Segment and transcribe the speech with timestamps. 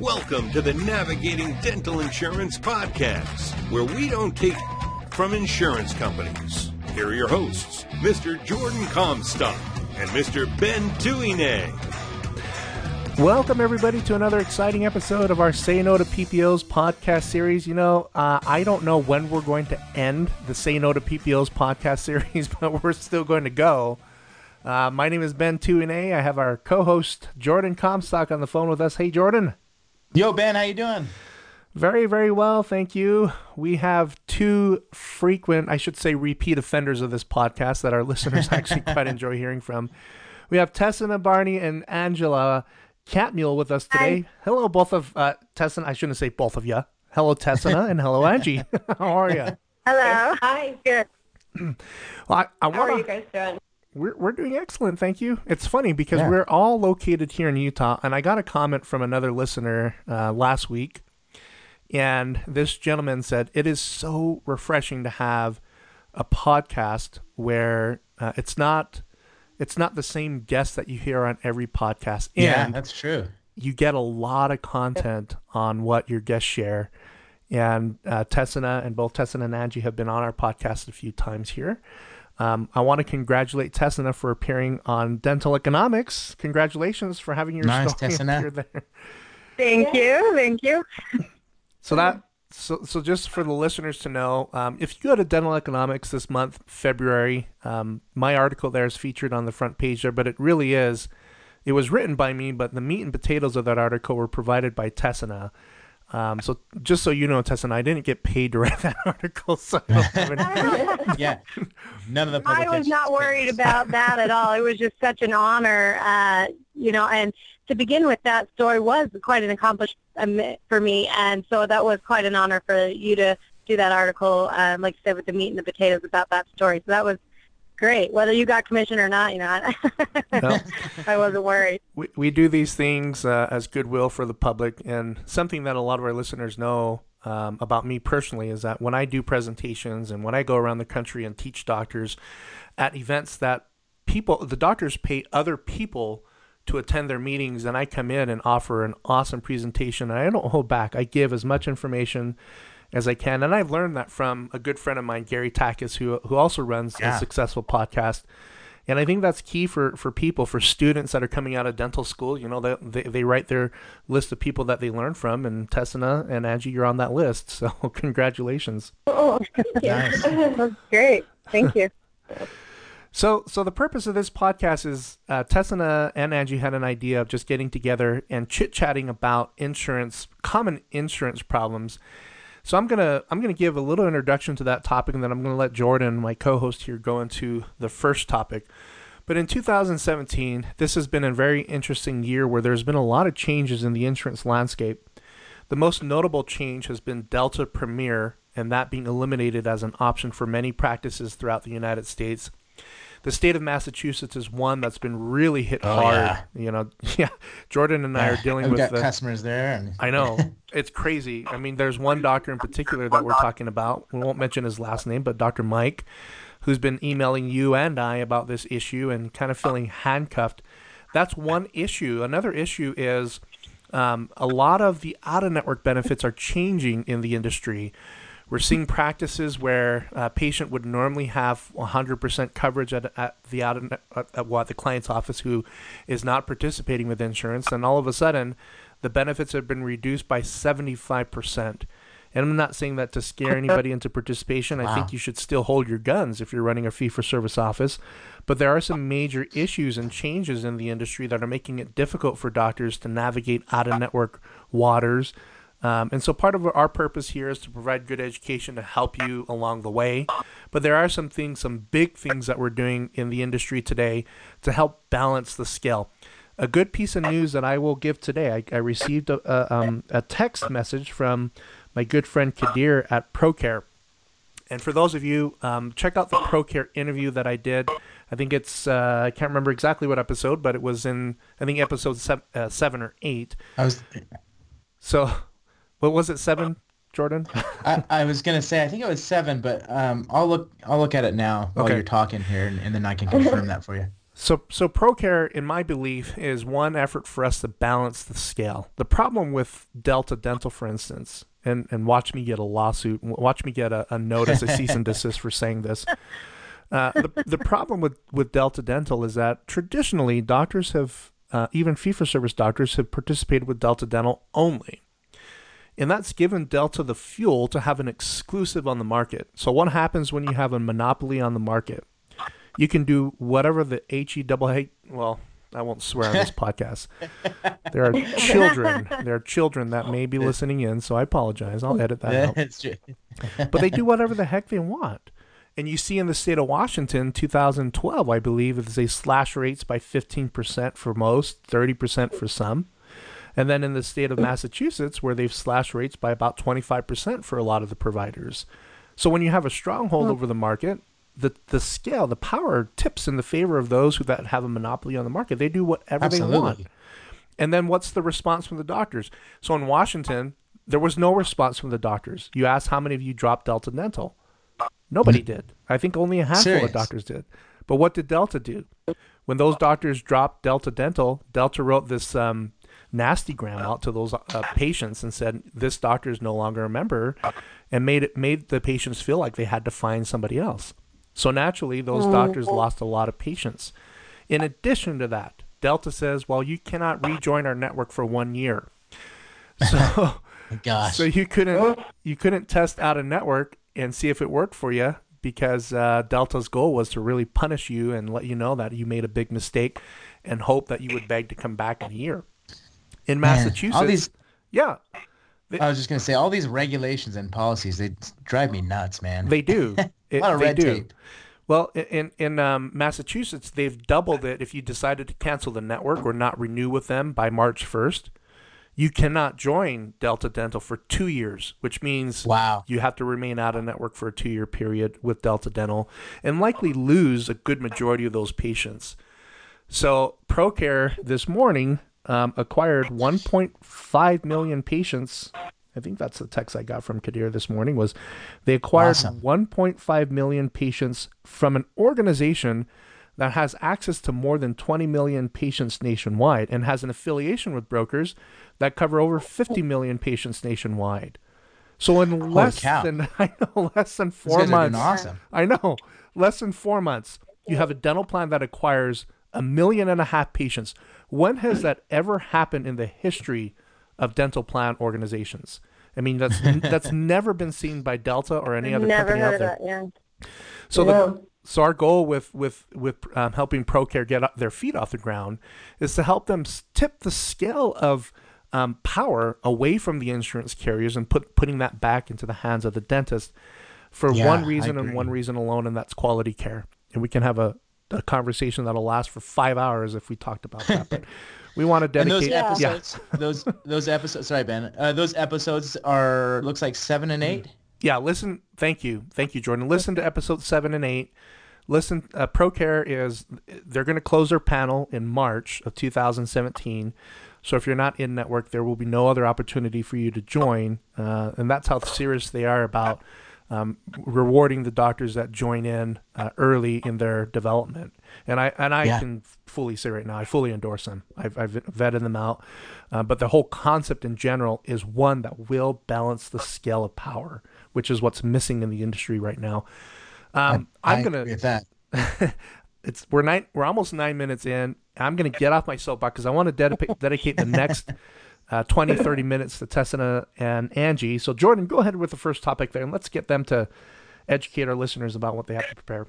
[0.00, 4.56] Welcome to the Navigating Dental Insurance Podcast, where we don't take
[5.10, 6.72] from insurance companies.
[6.94, 8.42] Here are your hosts, Mr.
[8.42, 9.58] Jordan Comstock
[9.96, 10.46] and Mr.
[10.58, 11.68] Ben Tuinei.
[13.18, 17.66] Welcome, everybody, to another exciting episode of our Say No to PPOs podcast series.
[17.66, 21.00] You know, uh, I don't know when we're going to end the Say No to
[21.02, 23.98] PPOs podcast series, but we're still going to go.
[24.64, 26.14] Uh, my name is Ben Tuinei.
[26.14, 28.96] I have our co-host Jordan Comstock on the phone with us.
[28.96, 29.52] Hey, Jordan.
[30.12, 31.06] Yo, Ben, how you doing?
[31.76, 33.30] Very, very well, thank you.
[33.54, 38.48] We have two frequent, I should say, repeat offenders of this podcast that our listeners
[38.52, 39.88] actually quite enjoy hearing from.
[40.50, 42.64] We have Tessina Barney and Angela
[43.06, 44.22] Catmull with us today.
[44.22, 44.28] Hi.
[44.44, 45.86] Hello, both of uh, Tessina.
[45.86, 46.84] I shouldn't say both of you.
[47.12, 48.64] Hello, Tessina, and hello, Angie.
[48.98, 49.56] How are you?
[49.86, 50.34] Hello.
[50.42, 50.74] Hi.
[50.84, 51.06] Good.
[51.60, 51.76] well,
[52.30, 53.60] I, I wanna, How are you guys doing?
[53.94, 55.40] We're, we're doing excellent, thank you.
[55.46, 56.28] It's funny because yeah.
[56.28, 60.32] we're all located here in Utah, and I got a comment from another listener uh,
[60.32, 61.02] last week,
[61.92, 65.60] and this gentleman said it is so refreshing to have
[66.14, 69.02] a podcast where uh, it's not
[69.58, 72.30] it's not the same guest that you hear on every podcast.
[72.34, 73.26] And yeah, that's true.
[73.56, 76.90] You get a lot of content on what your guests share.
[77.50, 81.12] And uh, Tessina and both Tessina and Angie have been on our podcast a few
[81.12, 81.82] times here.
[82.40, 86.34] Um, I want to congratulate Tessina for appearing on Dental Economics.
[86.38, 88.52] Congratulations for having your nice, story Tessina.
[88.54, 88.84] there.
[89.58, 90.82] Thank you, thank you.
[91.82, 95.22] So that so so just for the listeners to know, um, if you go to
[95.22, 100.00] Dental Economics this month, February, um, my article there is featured on the front page
[100.00, 101.08] there, but it really is.
[101.66, 104.74] It was written by me, but the meat and potatoes of that article were provided
[104.74, 105.50] by Tessina.
[106.12, 108.96] Um, so just so you know, Tess and I didn't get paid to write that
[109.06, 109.56] article.
[109.56, 111.38] So yeah,
[112.08, 112.42] none of the.
[112.46, 114.52] I was not worried about that at all.
[114.54, 117.06] It was just such an honor, uh, you know.
[117.08, 117.32] And
[117.68, 122.00] to begin with, that story was quite an accomplishment for me, and so that was
[122.04, 123.36] quite an honor for you to
[123.66, 126.46] do that article, um, like I said, with the meat and the potatoes about that
[126.54, 126.78] story.
[126.78, 127.18] So that was
[127.80, 128.12] great.
[128.12, 129.72] Whether you got commission or not, you know,
[130.32, 130.58] no.
[131.06, 131.80] I wasn't worried.
[131.96, 135.80] We, we do these things uh, as goodwill for the public, and something that a
[135.80, 140.10] lot of our listeners know um, about me personally is that when I do presentations
[140.10, 142.16] and when I go around the country and teach doctors
[142.78, 143.66] at events that
[144.06, 146.24] people, the doctors pay other people
[146.66, 150.10] to attend their meetings, and I come in and offer an awesome presentation.
[150.10, 150.94] And I don't hold back.
[150.94, 152.36] I give as much information
[152.92, 153.42] as I can.
[153.42, 156.62] And I've learned that from a good friend of mine, Gary Takacs, who who also
[156.62, 157.16] runs yeah.
[157.16, 158.24] a successful podcast.
[158.88, 161.76] And I think that's key for, for people, for students that are coming out of
[161.76, 162.36] dental school.
[162.36, 163.70] You know, they, they, they write their
[164.08, 167.50] list of people that they learn from, and Tessina and Angie, you're on that list.
[167.60, 168.92] So congratulations.
[169.06, 169.38] Oh,
[169.82, 170.22] nice.
[170.24, 171.26] that's great.
[171.50, 171.90] Thank you.
[173.12, 177.20] So, so the purpose of this podcast is uh, Tessina and Angie had an idea
[177.20, 181.98] of just getting together and chit chatting about insurance, common insurance problems,
[182.62, 185.42] so I'm gonna I'm gonna give a little introduction to that topic, and then I'm
[185.42, 188.68] gonna let Jordan, my co-host here, go into the first topic.
[189.26, 193.26] But in 2017, this has been a very interesting year where there's been a lot
[193.26, 195.08] of changes in the insurance landscape.
[195.68, 200.32] The most notable change has been Delta Premier, and that being eliminated as an option
[200.32, 202.50] for many practices throughout the United States
[203.22, 206.14] the state of Massachusetts is one that's been really hit oh, hard.
[206.14, 206.42] Yeah.
[206.54, 207.28] You know, yeah.
[207.68, 209.74] Jordan and I are dealing We've with got the, customers there.
[209.74, 209.94] And...
[209.98, 210.38] I know
[210.72, 211.46] it's crazy.
[211.46, 214.06] I mean, there's one doctor in particular that we're talking about.
[214.12, 215.62] We won't mention his last name, but Dr.
[215.62, 216.04] Mike,
[216.62, 220.62] who's been emailing you and I about this issue and kind of feeling handcuffed.
[221.12, 222.22] That's one issue.
[222.22, 223.40] Another issue is
[223.92, 227.92] um, a lot of the out of network benefits are changing in the industry.
[228.50, 233.76] We're seeing practices where a patient would normally have 100% coverage at, at the out
[233.76, 233.92] of,
[234.34, 235.64] at what the client's office who
[236.08, 238.56] is not participating with insurance, and all of a sudden,
[239.02, 241.82] the benefits have been reduced by 75%.
[242.32, 244.78] And I'm not saying that to scare anybody into participation.
[244.78, 244.86] Wow.
[244.86, 247.58] I think you should still hold your guns if you're running a fee for service
[247.58, 247.98] office.
[248.46, 251.94] But there are some major issues and changes in the industry that are making it
[251.96, 255.32] difficult for doctors to navigate out of network waters
[255.82, 259.18] um, and so part of our purpose here is to provide good education to help
[259.18, 260.26] you along the way.
[260.70, 264.24] But there are some things, some big things that we're doing in the industry today
[264.62, 266.10] to help balance the scale.
[266.58, 269.74] A good piece of news that I will give today, I, I received a, a,
[269.74, 271.52] um, a, text message from
[271.94, 273.84] my good friend Kadir at ProCare.
[274.68, 277.88] And for those of you, um, check out the ProCare interview that I did.
[278.30, 281.64] I think it's, uh, I can't remember exactly what episode, but it was in, I
[281.64, 283.56] think, episode seven, uh, seven or eight.
[283.78, 284.04] I was.
[284.98, 285.32] So
[286.00, 286.38] what was it?
[286.38, 286.76] Seven,
[287.12, 287.46] Jordan?
[287.84, 290.98] I, I, was gonna say I think it was seven, but um, I'll look I'll
[290.98, 291.94] look at it now while okay.
[291.94, 294.06] you're talking here, and, and, then I can confirm that for you.
[294.32, 298.88] So, so ProCare, in my belief, is one effort for us to balance the scale.
[298.96, 303.66] The problem with Delta Dental, for instance, and, and watch me get a lawsuit, watch
[303.66, 306.06] me get a, a notice, a cease and desist for saying this.
[306.90, 311.94] Uh, the, the problem with, with Delta Dental is that traditionally doctors have, uh, even
[311.94, 315.02] fee for service doctors, have participated with Delta Dental only.
[316.00, 319.50] And that's given Delta the fuel to have an exclusive on the market.
[319.54, 322.04] So, what happens when you have a monopoly on the market?
[322.78, 324.88] You can do whatever the H E double A.
[325.10, 325.38] Well,
[325.74, 327.08] I won't swear on this podcast.
[327.92, 329.08] There are children.
[329.24, 331.84] There are children that may be listening in, so I apologize.
[331.84, 332.54] I'll edit that out.
[332.54, 332.94] That's true.
[333.58, 335.30] But they do whatever the heck they want.
[335.76, 339.84] And you see in the state of Washington, 2012, I believe, is they slash rates
[339.84, 342.86] by 15% for most, 30% for some.
[343.60, 347.58] And then in the state of Massachusetts, where they've slashed rates by about 25% for
[347.58, 348.64] a lot of the providers.
[349.16, 351.00] So when you have a stronghold over the market,
[351.36, 354.68] the, the scale, the power tips in the favor of those who that have a
[354.68, 355.58] monopoly on the market.
[355.58, 356.54] They do whatever they want.
[356.54, 356.86] Absolutely.
[357.58, 359.30] And then what's the response from the doctors?
[359.60, 360.54] So in Washington,
[360.86, 362.50] there was no response from the doctors.
[362.54, 364.36] You asked how many of you dropped Delta Dental.
[365.10, 365.74] Nobody did.
[365.86, 366.84] I think only a handful Serious?
[366.86, 367.44] of doctors did.
[367.86, 368.86] But what did Delta do?
[369.44, 372.72] When those doctors dropped Delta Dental, Delta wrote this um,
[373.12, 374.38] nasty gram out to those uh,
[374.74, 377.36] patients and said, "This doctor is no longer a member,"
[377.90, 380.94] and made it made the patients feel like they had to find somebody else.
[381.34, 383.92] So naturally, those doctors lost a lot of patients.
[384.48, 388.88] In addition to that, Delta says, "Well, you cannot rejoin our network for one year."
[389.90, 390.34] So.
[390.82, 391.16] Gosh.
[391.16, 394.92] So you couldn't you couldn't test out a network and see if it worked for
[394.92, 398.92] you because uh, Delta's goal was to really punish you and let you know that
[398.92, 399.98] you made a big mistake
[400.44, 402.44] and hope that you would beg to come back in a year.
[403.30, 404.30] In Man, Massachusetts, all these
[404.70, 404.96] yeah,
[405.80, 409.48] I was just gonna say all these regulations and policies they drive me nuts, man.
[409.48, 409.94] they do.
[409.98, 410.82] a It- lot of they red do.
[410.94, 411.12] tape.
[411.68, 414.60] Well, in in um, Massachusetts, they've doubled it.
[414.60, 418.30] If you decided to cancel the network or not renew with them by March first,
[418.96, 422.82] you cannot join Delta Dental for two years, which means Wow.
[422.88, 426.10] you have to remain out of network for a two year period with Delta Dental
[426.42, 429.16] and likely lose a good majority of those patients.
[429.88, 435.50] So, ProCare this morning um, acquired 1.5 million patients.
[435.96, 438.14] I think that's the text I got from Kadir this morning was
[438.64, 439.40] they acquired Awesome.
[439.40, 442.86] 1.5 million patients from an organization
[443.36, 447.88] that has access to more than 20 million patients nationwide and has an affiliation with
[447.88, 448.34] brokers
[448.78, 451.38] that cover over 50 million patients nationwide.
[451.98, 453.02] So in less cow.
[453.02, 455.40] than I know less than four guys are doing months, awesome.
[455.52, 455.96] I know
[456.34, 460.24] less than four months, you have a dental plan that acquires a million and a
[460.24, 460.94] half patients.
[461.30, 463.74] When has that ever happened in the history
[464.18, 465.80] of dental plan organizations?
[466.16, 469.46] I mean, that's that's never been seen by Delta or any other Never company heard
[469.48, 469.78] out of there.
[469.80, 469.86] that.
[470.42, 470.48] Yeah.
[470.88, 471.12] So Yeah.
[471.12, 475.10] the so our goal with with with um, helping ProCare get up their feet off
[475.12, 475.58] the ground
[476.00, 478.32] is to help them tip the scale of
[478.72, 482.84] um, power away from the insurance carriers and put putting that back into the hands
[482.84, 483.52] of the dentist
[484.10, 486.86] for Yeah, one reason and one reason alone, and that's quality care.
[487.12, 487.76] And we can have a,
[488.10, 491.08] a conversation that'll last for five hours if we talked about that.
[491.08, 491.24] But
[491.76, 492.80] we want to And those dedicate.
[492.80, 494.46] yeah, episodes, those those episodes.
[494.48, 494.92] Sorry, Ben.
[494.98, 497.66] Uh, those episodes are looks like seven and eight.
[498.00, 498.16] yeah.
[498.18, 499.88] Listen, thank you, thank you, Jordan.
[499.88, 501.32] Listen to episode seven and eight.
[501.88, 503.46] Listen, uh, ProCare is
[503.84, 507.12] they're going to close their panel in March of 2017.
[507.62, 510.40] So if you're not in network, there will be no other opportunity for you to
[510.40, 513.22] join, uh, and that's how serious they are about
[513.70, 518.12] um, rewarding the doctors that join in uh, early in their development.
[518.46, 519.18] And I and I Yeah.
[519.20, 521.22] can fully say right now, I fully endorse them.
[521.36, 522.64] I've, I've vetted them out,
[523.12, 527.14] uh, but the whole concept in general is one that will balance the scale of
[527.14, 527.62] power,
[527.92, 529.84] which is what's missing in the industry right now.
[530.52, 531.84] Um, I I'm gonna with that.
[533.04, 536.34] it's we're nine we're almost nine minutes in i'm going to get off my soapbox
[536.34, 538.10] because i want to dedicate dedicate the next
[538.70, 542.62] uh, 20 30 minutes to tessina and angie so jordan go ahead with the first
[542.62, 543.88] topic there and let's get them to
[544.48, 546.26] educate our listeners about what they have to prepare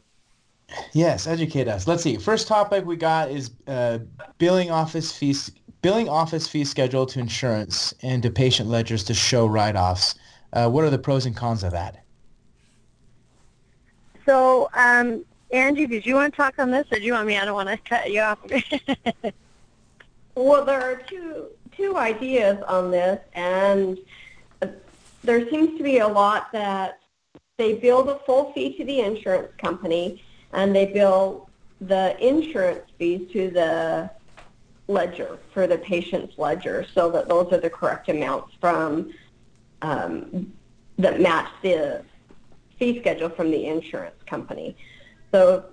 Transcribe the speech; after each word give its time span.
Yes, 0.94 1.28
educate 1.28 1.68
us. 1.68 1.88
Let's 1.88 2.04
see. 2.04 2.18
First 2.18 2.48
topic 2.48 2.86
we 2.86 2.96
got 2.96 3.30
is 3.30 3.52
uh, 3.68 4.00
billing 4.38 4.72
office 4.72 5.12
fees. 5.12 5.52
Billing 5.82 6.08
office 6.08 6.48
fee 6.48 6.64
schedule 6.64 7.06
to 7.08 7.20
insurance 7.20 7.94
and 8.04 8.22
to 8.24 8.30
patient 8.30 8.70
ledgers 8.70 9.04
to 9.06 9.14
show 9.14 9.48
write-offs. 9.48 10.16
Uh, 10.54 10.70
what 10.70 10.84
are 10.84 10.90
the 10.90 10.98
pros 10.98 11.26
and 11.26 11.36
cons 11.36 11.64
of 11.64 11.72
that? 11.72 12.04
So, 14.26 14.70
um, 14.76 15.26
Angie, 15.52 15.88
did 15.88 16.06
you 16.06 16.16
want 16.16 16.34
to 16.34 16.38
talk 16.38 16.60
on 16.60 16.70
this, 16.72 16.86
or 16.92 17.00
do 17.00 17.04
you 17.04 17.14
want 17.14 17.28
me? 17.28 17.38
I 17.38 17.46
don't 17.46 17.56
want 17.56 17.70
to 17.70 17.78
cut 17.78 18.12
you 18.12 18.22
off. 18.22 18.40
Well, 20.34 20.64
there 20.64 20.82
are 20.82 20.96
two 20.96 21.48
two 21.76 21.98
ideas 21.98 22.62
on 22.68 22.92
this, 22.92 23.20
and 23.34 23.98
there 25.24 25.50
seems 25.50 25.78
to 25.78 25.84
be 25.84 26.00
a 26.00 26.08
lot 26.08 26.52
that 26.52 27.00
they 27.58 27.76
bill 27.76 28.04
the 28.04 28.16
full 28.26 28.52
fee 28.54 28.76
to 28.78 28.86
the 28.86 29.00
insurance 29.02 29.52
company, 29.58 30.24
and 30.54 30.76
they 30.76 30.88
bill 30.88 31.50
the 31.80 32.18
insurance 32.26 32.90
fees 32.98 33.32
to 33.32 33.50
the 33.50 34.10
ledger 34.88 35.38
for 35.54 35.68
the 35.68 35.78
patient's 35.78 36.38
ledger, 36.38 36.86
so 36.94 37.10
that 37.12 37.30
those 37.30 37.52
are 37.54 37.60
the 37.60 37.70
correct 37.70 38.10
amounts 38.10 38.54
from 38.60 39.14
um, 39.82 40.52
that 40.98 41.22
match 41.22 41.50
the 41.62 42.04
fee 42.78 43.00
schedule 43.00 43.30
from 43.30 43.52
the 43.52 43.66
insurance 43.68 44.22
company. 44.26 44.76
So 45.32 45.66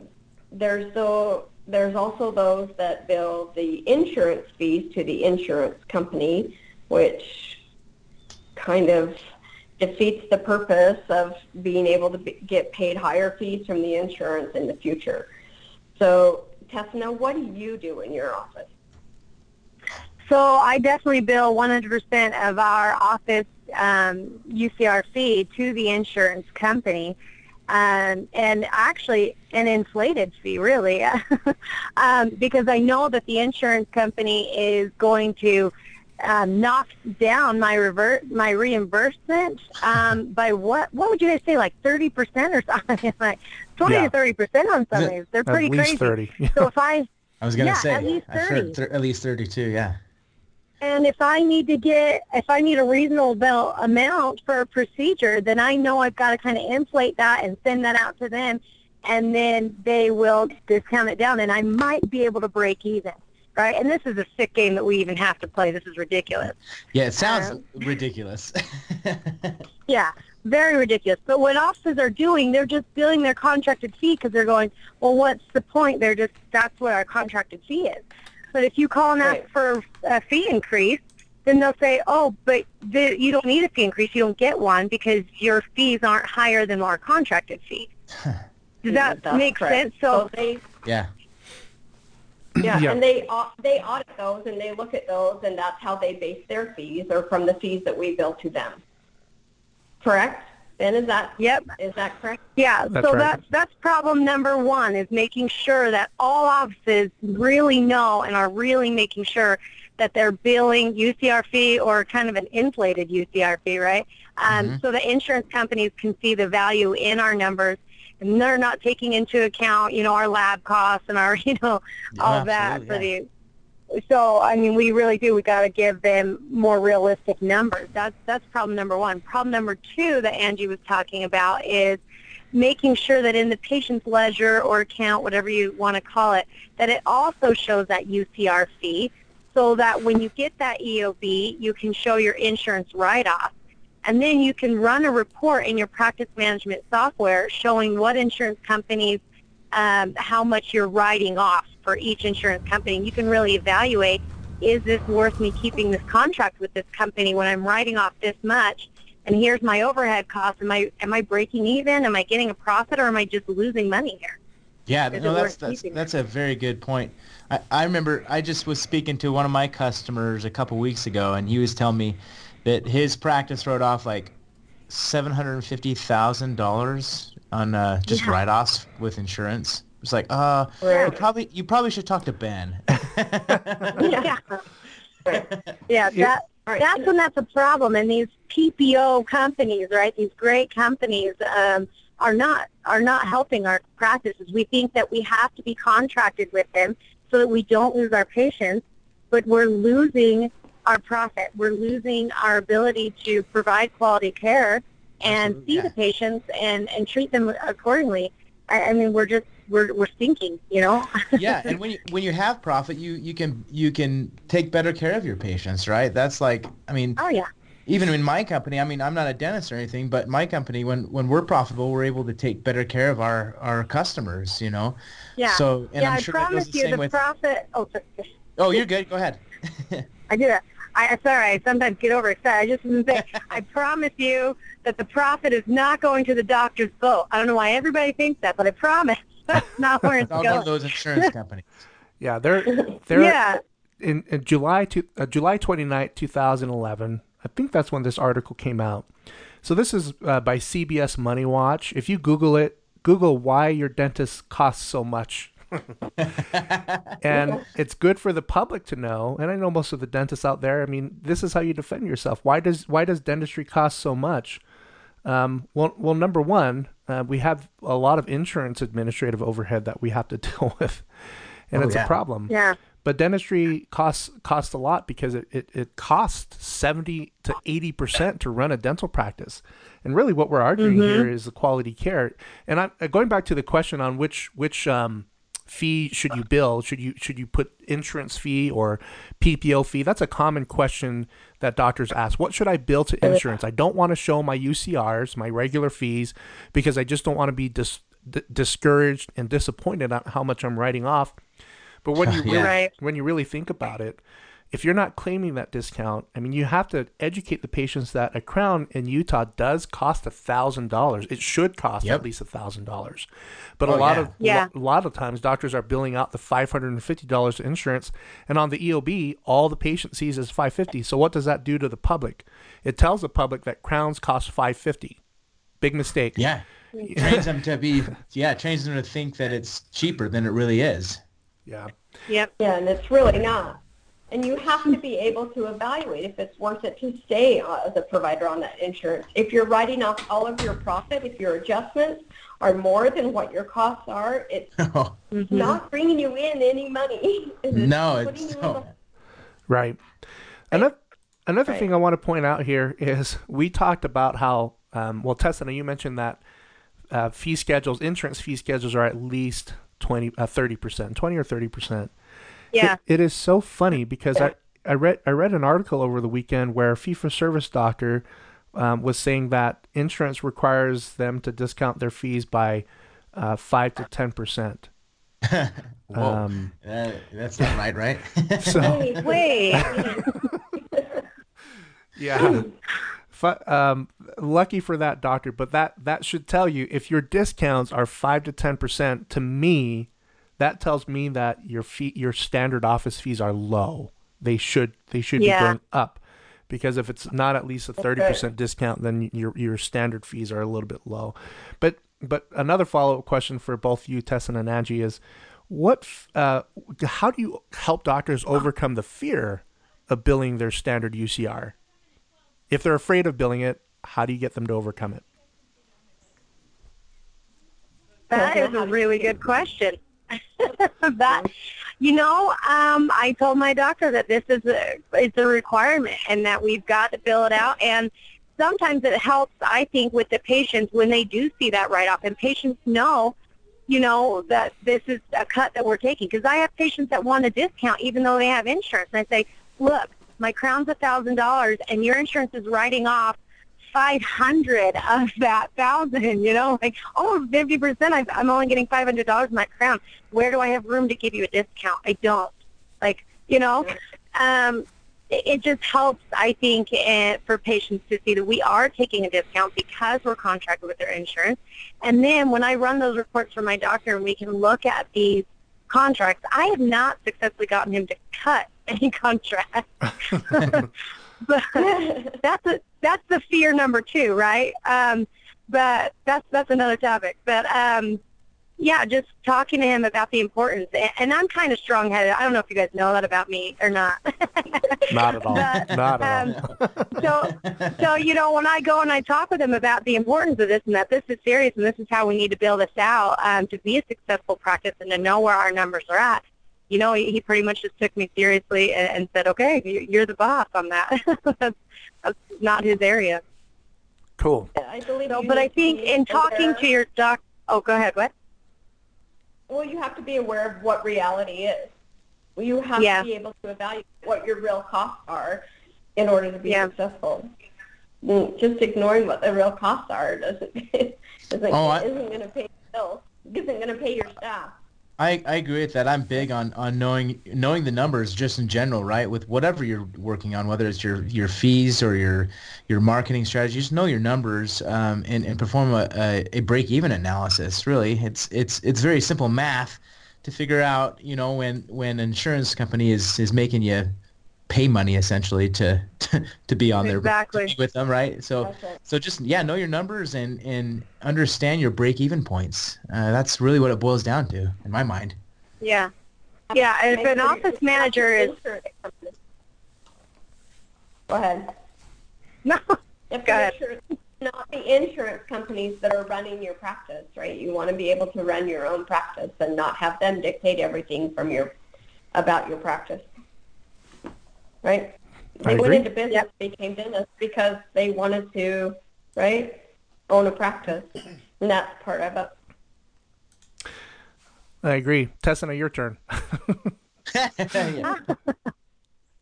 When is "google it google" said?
252.18-253.38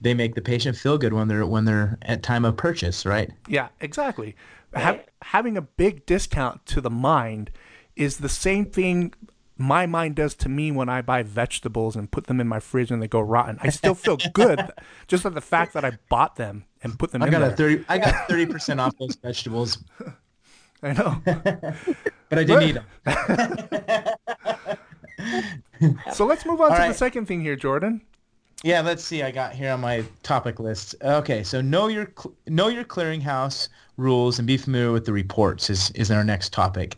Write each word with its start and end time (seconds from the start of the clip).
they 0.00 0.14
make 0.14 0.34
the 0.34 0.40
patient 0.42 0.76
feel 0.76 0.98
good 0.98 1.12
when 1.12 1.28
they're 1.28 1.46
when 1.46 1.64
they're 1.64 1.98
at 2.02 2.22
time 2.22 2.44
of 2.44 2.56
purchase, 2.56 3.04
right? 3.06 3.30
Yeah, 3.48 3.68
exactly. 3.80 4.34
Right. 4.72 5.04
having 5.22 5.56
a 5.56 5.62
big 5.62 6.06
discount 6.06 6.64
to 6.66 6.80
the 6.80 6.90
mind 6.90 7.50
is 7.96 8.18
the 8.18 8.28
same 8.28 8.66
thing 8.66 9.12
my 9.58 9.84
mind 9.84 10.14
does 10.14 10.34
to 10.36 10.48
me 10.48 10.70
when 10.72 10.88
I 10.88 11.02
buy 11.02 11.22
vegetables 11.22 11.94
and 11.96 12.10
put 12.10 12.28
them 12.28 12.40
in 12.40 12.46
my 12.48 12.60
fridge 12.60 12.90
and 12.90 13.02
they 13.02 13.08
go 13.08 13.20
rotten. 13.20 13.58
I 13.60 13.68
still 13.68 13.94
feel 13.94 14.16
good 14.32 14.60
just 15.08 15.26
at 15.26 15.34
the 15.34 15.40
fact 15.42 15.74
that 15.74 15.84
I 15.84 15.98
bought 16.08 16.36
them 16.36 16.64
and 16.82 16.98
put 16.98 17.10
them 17.10 17.22
I 17.22 17.26
in 17.26 17.32
got 17.32 17.40
there. 17.40 17.50
A 17.50 17.56
30, 17.56 17.84
I 17.88 17.98
got 17.98 18.14
30% 18.28 18.78
off 18.80 18.96
those 18.98 19.16
vegetables. 19.16 19.84
I 20.82 20.92
know. 20.94 21.20
but 21.26 22.38
I 22.38 22.44
didn't 22.44 22.62
eat 22.62 22.78
them. 22.78 22.86
so 26.14 26.24
let's 26.24 26.46
move 26.46 26.60
on 26.60 26.70
All 26.70 26.76
to 26.76 26.82
right. 26.82 26.88
the 26.88 26.94
second 26.94 27.26
thing 27.26 27.40
here, 27.42 27.56
Jordan. 27.56 28.00
Yeah, 28.62 28.82
let's 28.82 29.02
see. 29.02 29.22
I 29.22 29.30
got 29.30 29.54
here 29.54 29.72
on 29.72 29.80
my 29.80 30.04
topic 30.22 30.60
list. 30.60 30.94
Okay, 31.02 31.42
so 31.42 31.62
know 31.62 31.88
your 31.88 32.12
cl- 32.18 32.34
know 32.46 32.68
your 32.68 32.84
clearinghouse 32.84 33.68
rules 33.96 34.38
and 34.38 34.46
be 34.46 34.58
familiar 34.58 34.92
with 34.92 35.06
the 35.06 35.12
reports 35.12 35.70
is 35.70 35.90
is 35.92 36.10
our 36.10 36.24
next 36.24 36.52
topic. 36.52 36.96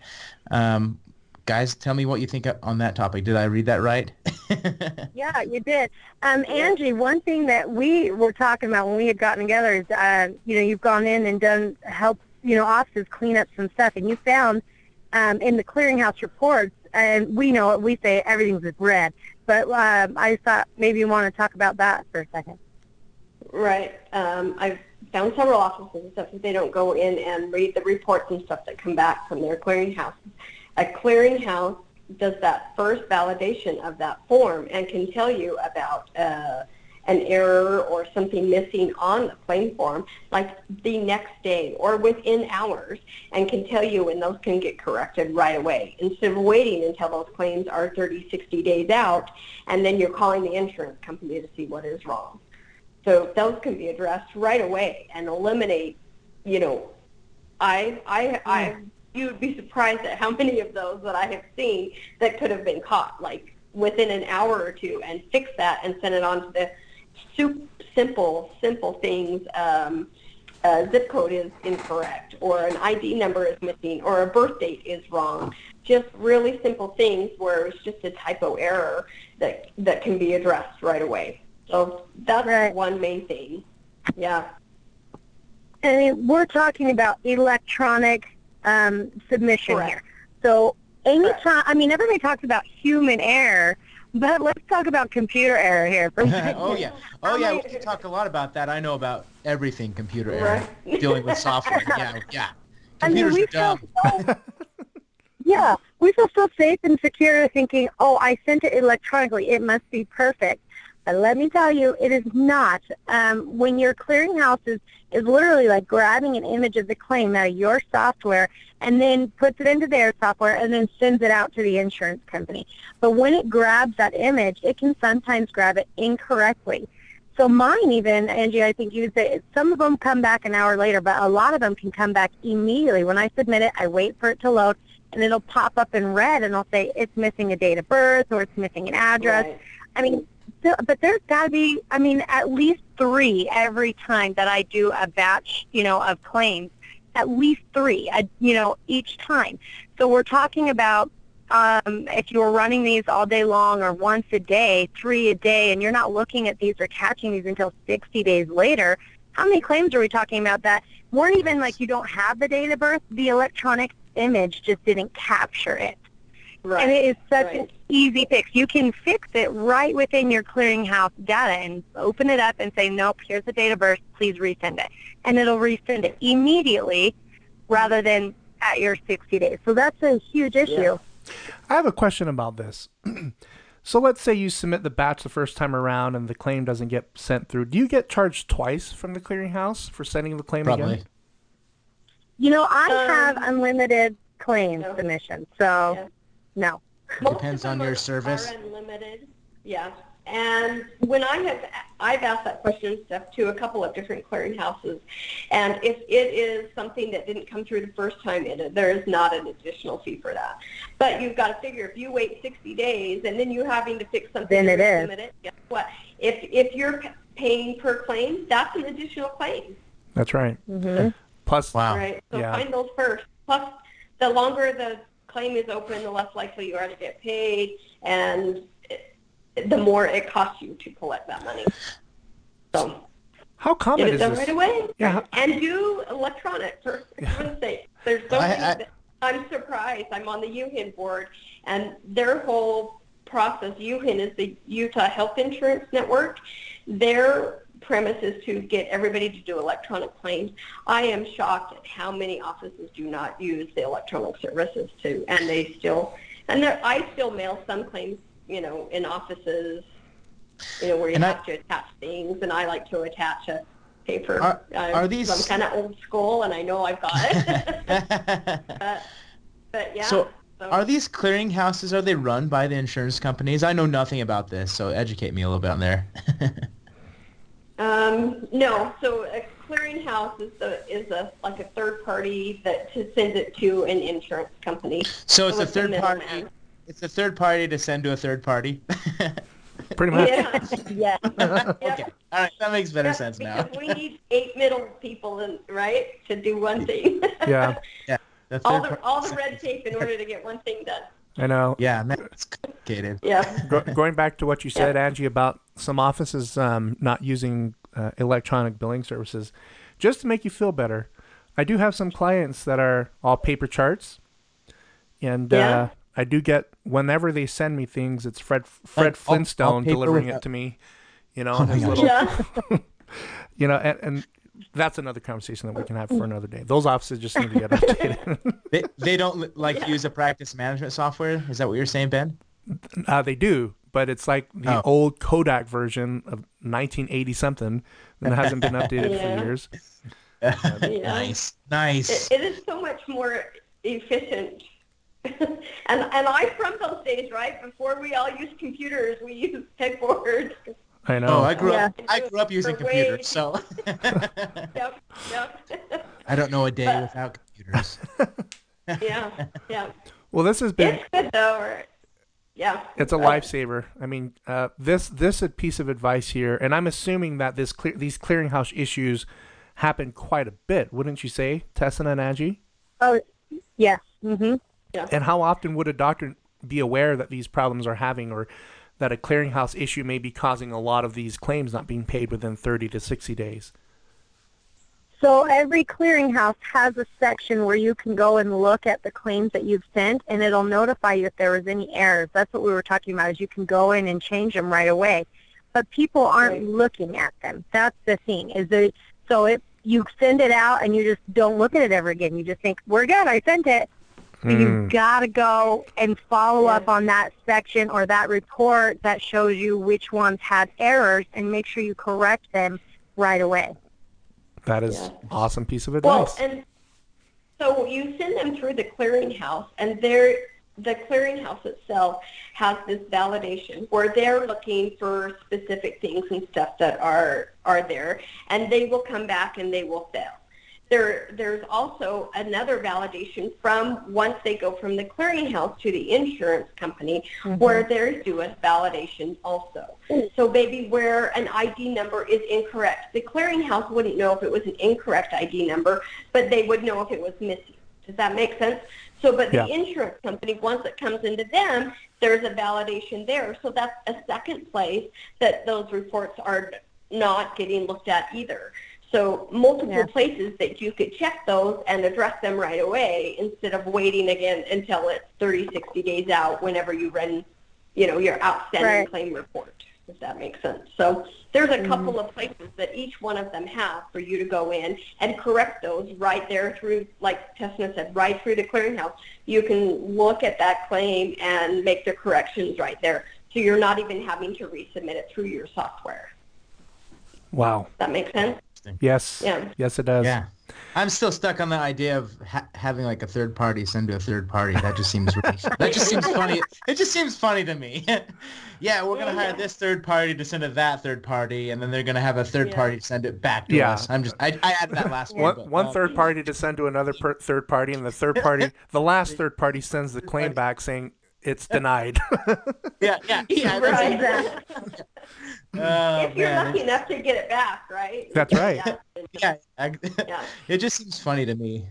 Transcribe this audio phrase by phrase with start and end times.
[0.51, 0.99] Um,
[1.47, 3.25] guys, tell me what you think on that topic.
[3.25, 4.11] Did I read that right?
[5.15, 5.91] yeah, you did.
[6.23, 9.91] Um, Angie, one thing that we were talking about when we had gotten together is,
[9.91, 13.71] uh, you know, you've gone in and done help, you know, offices clean up some
[13.71, 14.63] stuff, and you found
[15.13, 19.13] um, in the clearinghouse reports, and we know it, we say everything's red,
[19.47, 22.59] but um, I thought maybe you want to talk about that for a second.
[23.53, 24.01] Right.
[24.13, 24.79] Um, I've
[25.13, 28.43] found several offices and stuff that they don't go in and read the reports and
[28.45, 30.15] stuff that come back from their clearinghouse.
[30.79, 31.79] A clearinghouse
[32.19, 36.65] does that first validation of that form and can tell you about uh,
[37.07, 42.47] an error or something missing on the claim form like the next day or within
[42.51, 42.99] hours
[43.33, 47.09] and can tell you when those can get corrected right away instead of waiting until
[47.09, 49.31] those claims are 30, 60 days out
[49.67, 52.39] and then you're calling the insurance company to see what is wrong.
[53.05, 55.99] So those can be addressed right away and eliminate,
[56.45, 56.91] you know,
[57.61, 58.85] I, I, I, hmm.
[59.15, 62.51] you would be surprised at how many of those that I have seen that could
[62.51, 66.23] have been caught, like within an hour or two, and fix that and send it
[66.23, 66.71] on to the
[67.37, 67.61] super
[67.95, 69.47] simple, simple things.
[69.55, 70.09] Um,
[70.65, 74.83] a zip code is incorrect, or an ID number is missing, or a birth date
[74.85, 75.53] is wrong.
[75.83, 79.07] Just really simple things where it's just a typo error
[79.41, 81.43] that that can be addressed right away.
[81.69, 82.73] So that's Right.
[82.75, 83.65] one main thing.
[84.17, 84.45] Yeah.
[85.83, 89.91] And we're talking about electronic um, submission Correct.
[89.91, 90.03] here.
[90.43, 91.69] So anytime, Correct.
[91.69, 93.77] I mean, everybody talks about human error,
[94.15, 96.55] but let's talk about computer error here for a oh, second.
[96.59, 96.91] oh yeah,
[97.23, 97.51] oh yeah.
[97.51, 98.69] Um, we can talk a lot about that.
[98.69, 100.67] I know about everything computer error,
[100.99, 101.83] dealing with software.
[101.97, 102.49] Yeah, yeah.
[103.01, 103.89] I mean, we are feel dumb.
[104.27, 104.37] so,
[105.45, 109.51] yeah, we feel so safe and secure thinking, oh, I sent it electronically.
[109.51, 110.63] It must be perfect.
[111.05, 112.83] But let me tell you, it is not.
[113.09, 117.49] Um, when your clearinghouse is, is literally like grabbing an image of the claim out
[117.49, 118.49] of your software
[118.81, 122.23] and then puts it into their software and then sends it out to the insurance
[122.27, 122.67] company.
[123.01, 126.89] But when it grabs that image, it can sometimes grab it incorrectly.
[127.37, 130.55] So mine even, Angie, I think you would say some of them come back an
[130.55, 133.05] hour later, but a lot of them can come back immediately.
[133.05, 134.77] When I submit it, I wait for it to load,
[135.13, 138.27] and it'll pop up in red, and I'll say it's missing a date of birth
[138.31, 139.47] or it's missing an address.
[139.47, 139.61] Right.
[139.97, 140.27] I mean,
[140.63, 144.63] so, but there's got to be, I mean, at least three every time that I
[144.63, 146.71] do a batch, you know, of claims.
[147.15, 149.59] At least three, you know, each time.
[149.99, 151.11] So we're talking about
[151.51, 155.73] um, if you're running these all day long or once a day, three a day,
[155.73, 158.99] and you're not looking at these or catching these until 60 days later,
[159.33, 162.49] how many claims are we talking about that weren't even like you don't have the
[162.49, 163.03] date of birth?
[163.11, 165.99] The electronic image just didn't capture it.
[166.65, 166.83] Right.
[166.83, 167.61] And it is such right.
[167.61, 168.51] an easy fix.
[168.53, 172.89] You can fix it right within your clearinghouse data and open it up and say,
[172.89, 173.99] nope, here's the date of birth.
[174.17, 174.89] Please resend it.
[175.25, 177.15] And it'll resend it immediately
[177.69, 179.59] rather than at your 60 days.
[179.65, 180.99] So that's a huge issue.
[181.69, 182.89] I have a question about this.
[183.83, 186.89] so let's say you submit the batch the first time around and the claim doesn't
[186.89, 187.65] get sent through.
[187.67, 190.95] Do you get charged twice from the clearinghouse for sending the claim Probably.
[190.95, 191.07] again?
[192.39, 194.97] You know, I Um, have unlimited claims no.
[194.97, 196.07] submissions, so Yeah.
[196.57, 196.81] No.
[197.21, 198.51] Most Depends on your service.
[198.51, 199.27] Are unlimited,
[199.65, 199.91] yeah.
[200.25, 201.65] And when I have,
[201.99, 205.01] I've asked that question and stuff to a couple of different clearinghouses,
[205.51, 209.05] and if it is something that didn't come through the first time, it, there is
[209.09, 210.59] not an additional fee for that.
[210.99, 214.05] But you've got to figure if you wait 60 days and then you're having to
[214.07, 215.11] fix something Then it is.
[215.11, 215.89] resubmit it, guess what?
[216.21, 217.03] If if you're
[217.35, 219.77] paying per claim, that's an additional claim.
[220.15, 220.57] That's right.
[220.67, 221.09] hmm
[221.47, 221.97] Plus, Wow.
[221.97, 222.23] Right.
[222.31, 222.57] So Yeah.
[222.57, 223.25] find those first.
[223.47, 223.69] Plus,
[224.21, 225.01] the longer the
[225.33, 229.17] claim is open, the less likely you are to get paid, and it,
[229.69, 231.65] the more it costs you to collect that money.
[232.75, 233.07] So
[233.57, 234.41] how common get it is done this?
[234.41, 234.89] right away.
[234.99, 235.23] Yeah.
[235.33, 237.89] And do electronic for heaven's sake.
[238.05, 238.85] There's so I, many.
[238.85, 238.87] I,
[239.23, 240.07] I'm surprised.
[240.11, 241.29] I'm on the UHIN board,
[241.65, 246.39] and their whole process, UHIN is the Utah Health Insurance Network.
[246.87, 250.51] Their premise is to get everybody to do electronic claims.
[250.87, 255.49] I am shocked at how many offices do not use the electronic services to, and
[255.49, 256.15] they still,
[256.49, 258.19] and I still mail some claims,
[258.49, 259.85] you know, in offices,
[260.81, 263.49] you know, where you And I- have to attach things, and I like to attach
[263.49, 263.61] a
[264.07, 264.41] paper.
[264.41, 268.61] Are- are these- I'm kind of old school, and I know I've got it.
[268.79, 269.03] but,
[269.73, 270.05] but yeah.
[270.05, 270.29] So,
[270.61, 273.65] Are these clearinghouses, are they run by the insurance companies?
[273.65, 276.07] I know nothing about this, so educate me a little bit on there.
[277.79, 283.11] Um, no, so a clearinghouse is a, is a like a third party that to
[283.15, 285.03] send it to an insurance company.
[285.27, 286.21] so it's a it's the third party.
[286.27, 286.51] middleman.
[286.87, 288.81] It's a third party to send to a third party.
[289.97, 290.29] Pretty much.
[290.29, 290.61] Yeah.
[290.91, 291.17] Yeah.
[291.83, 292.05] okay.
[292.33, 293.63] All right, that makes better Yeah, sense now.
[293.63, 297.21] because we need eight middle people, in, right, to do one thing.
[297.47, 297.77] Yeah.
[298.49, 301.01] The all the par- all the red tape in order to get one thing done.
[301.39, 301.75] I know.
[301.79, 303.19] Yeah, man, it's complicated.
[303.23, 303.43] Yeah.
[303.69, 308.11] Go, going back to what you said, Angie, about some offices um, not using uh,
[308.19, 309.53] electronic billing services,
[309.99, 311.09] just to make you feel better,
[311.57, 314.21] I do have some clients that are all paper charts,
[315.21, 315.69] and Yeah.
[315.83, 319.15] uh, I do get whenever they send me things, it's Fred Fred Like, all- all
[319.37, 320.79] Flintstone delivering it to me.
[321.35, 322.45] You know, Oh his little, Yeah.
[323.57, 324.27] you know, and, and
[324.75, 326.63] that's another conversation that we can have for another day.
[326.67, 328.39] Those offices just need to get updated.
[328.71, 331.45] They, they don't like use a practice management software.
[331.51, 332.39] Is that what you're saying, Ben?
[333.07, 334.83] Uh, they do, but it's like the Oh.
[334.85, 337.83] old Kodak version of 1980 something
[338.21, 339.39] that hasn't been updated Yeah.
[339.39, 339.69] for years.
[340.43, 342.31] Nice, nice.
[342.31, 343.45] It, it is so much more
[343.85, 344.61] efficient.
[345.25, 347.63] and and I'm from those days, right?
[347.63, 350.51] Before we all used computers, we used pegboards.
[351.07, 351.29] I know.
[351.29, 351.93] Oh, I grew up.
[352.09, 355.01] I grew up using For way- computers, so Yep,
[355.31, 355.61] yep.
[356.27, 357.99] I don't know a day But- without computers.
[359.01, 359.31] yeah,
[359.69, 359.91] yeah.
[360.33, 361.77] well, this has been It's good though.
[362.55, 362.83] Yeah.
[362.97, 363.87] it's a lifesaver.
[364.01, 367.73] I mean, uh, this this a piece of advice here, and I'm assuming that this
[367.73, 369.25] clear, these clearinghouse issues
[369.77, 372.61] happen quite a bit, wouldn't you say, Tessa and Angie?
[373.01, 373.21] Oh,
[373.77, 374.01] yes.
[374.21, 374.57] hmm
[374.93, 375.09] Yeah.
[375.11, 376.37] And how often would a doctor
[376.67, 378.49] be aware that these problems are having, or
[378.99, 382.31] that a clearinghouse issue may be causing a lot of these claims not being paid
[382.31, 383.73] within 30 to 60 days?
[385.23, 389.53] So every clearinghouse has a section where you can go and look at the claims
[389.53, 392.29] that you've sent, and it'll notify you if there was any errors.
[392.33, 393.31] That's what we were talking about.
[393.31, 395.25] Is you can go in and change them right away,
[395.75, 396.63] but people aren't Right.
[396.65, 397.65] looking at them.
[397.73, 398.51] That's the thing.
[398.51, 398.95] Is that
[399.29, 399.45] so?
[399.47, 402.43] If you send it out and you just don't look at it ever again, you
[402.43, 403.29] just think we're good.
[403.29, 403.89] I sent it.
[404.43, 404.59] So Mm.
[404.59, 406.79] you've got to go and follow Yeah.
[406.79, 411.53] up on that section or that report that shows you which ones had errors and
[411.53, 412.81] make sure you correct them
[413.17, 413.77] right away.
[414.65, 415.11] That is Yeah.
[415.31, 416.39] awesome piece of advice.
[416.39, 416.65] Well, and
[417.61, 420.37] so you send them through the clearinghouse, and they're,
[420.79, 422.23] the clearinghouse itself
[422.55, 428.21] has this validation where they're looking for specific things and stuff that are are there,
[428.49, 430.33] and they will come back and they will fail.
[430.93, 436.69] There, there's also another validation from once they go from the clearinghouse to the insurance
[436.77, 437.57] company mm-hmm.
[437.57, 439.97] where they're doing validation also.
[440.11, 440.29] Mm.
[440.37, 443.15] So maybe where an ID number is incorrect.
[443.15, 446.03] The clearinghouse wouldn't know if it was an incorrect ID number,
[446.35, 447.73] but they would know if it was missing.
[448.07, 448.79] Does that make sense?
[449.23, 453.57] So, but the insurance company, once it comes into them, there's a validation there.
[453.63, 456.71] So that's a second place that those reports are
[457.11, 458.73] not getting looked at either.
[459.13, 460.07] So multiple Yeah.
[460.07, 464.65] places that you could check those and address them right away instead of waiting again
[464.71, 467.45] until it's 30, 60 days out whenever you run,
[467.95, 469.11] you know, your outstanding Right.
[469.11, 469.75] claim report,
[470.09, 470.89] if that makes sense.
[470.97, 472.27] So there's a couple mm-hmm.
[472.27, 475.83] of places that each one of them have for you to go in and correct
[475.83, 479.13] those right there through, like Tessina said, right through the clearinghouse.
[479.45, 483.27] You can look at that claim and make the corrections right there.
[483.53, 486.31] So you're not even having to resubmit it through your software.
[487.53, 487.87] wow.
[487.99, 488.59] That make sense?
[489.01, 489.43] Yes.
[489.45, 489.69] Yeah.
[489.77, 490.25] Yes, it does.
[490.25, 490.47] Yeah.
[490.95, 494.17] I'm still stuck on the idea of ha- having like a third party send to
[494.17, 494.75] a third party.
[494.75, 496.61] That just seems really, that just seems funny.
[496.87, 498.05] It just seems funny to me.
[498.81, 501.91] yeah, we're gonna hire this third party to send to that third party, and then
[501.91, 502.75] they're gonna have a third Yeah.
[502.75, 503.93] party send it back to Yeah.
[503.93, 504.09] us.
[504.11, 505.43] I'm just I, I added that last one.
[505.43, 508.13] One, but, one uh, third party to send to another per- third party, and the
[508.13, 511.13] third party, the last third party sends the claim back saying
[511.43, 512.19] it's denied.
[513.01, 513.79] Yeah, yeah, yeah.
[513.79, 514.21] Right.
[514.21, 515.05] it.
[515.77, 516.67] Oh, if you're man.
[516.67, 518.29] lucky enough to get it back, right?
[518.33, 518.81] That's right.
[519.41, 519.93] Yeah, I,
[520.29, 520.45] Yeah.
[520.69, 521.85] it just seems funny to me.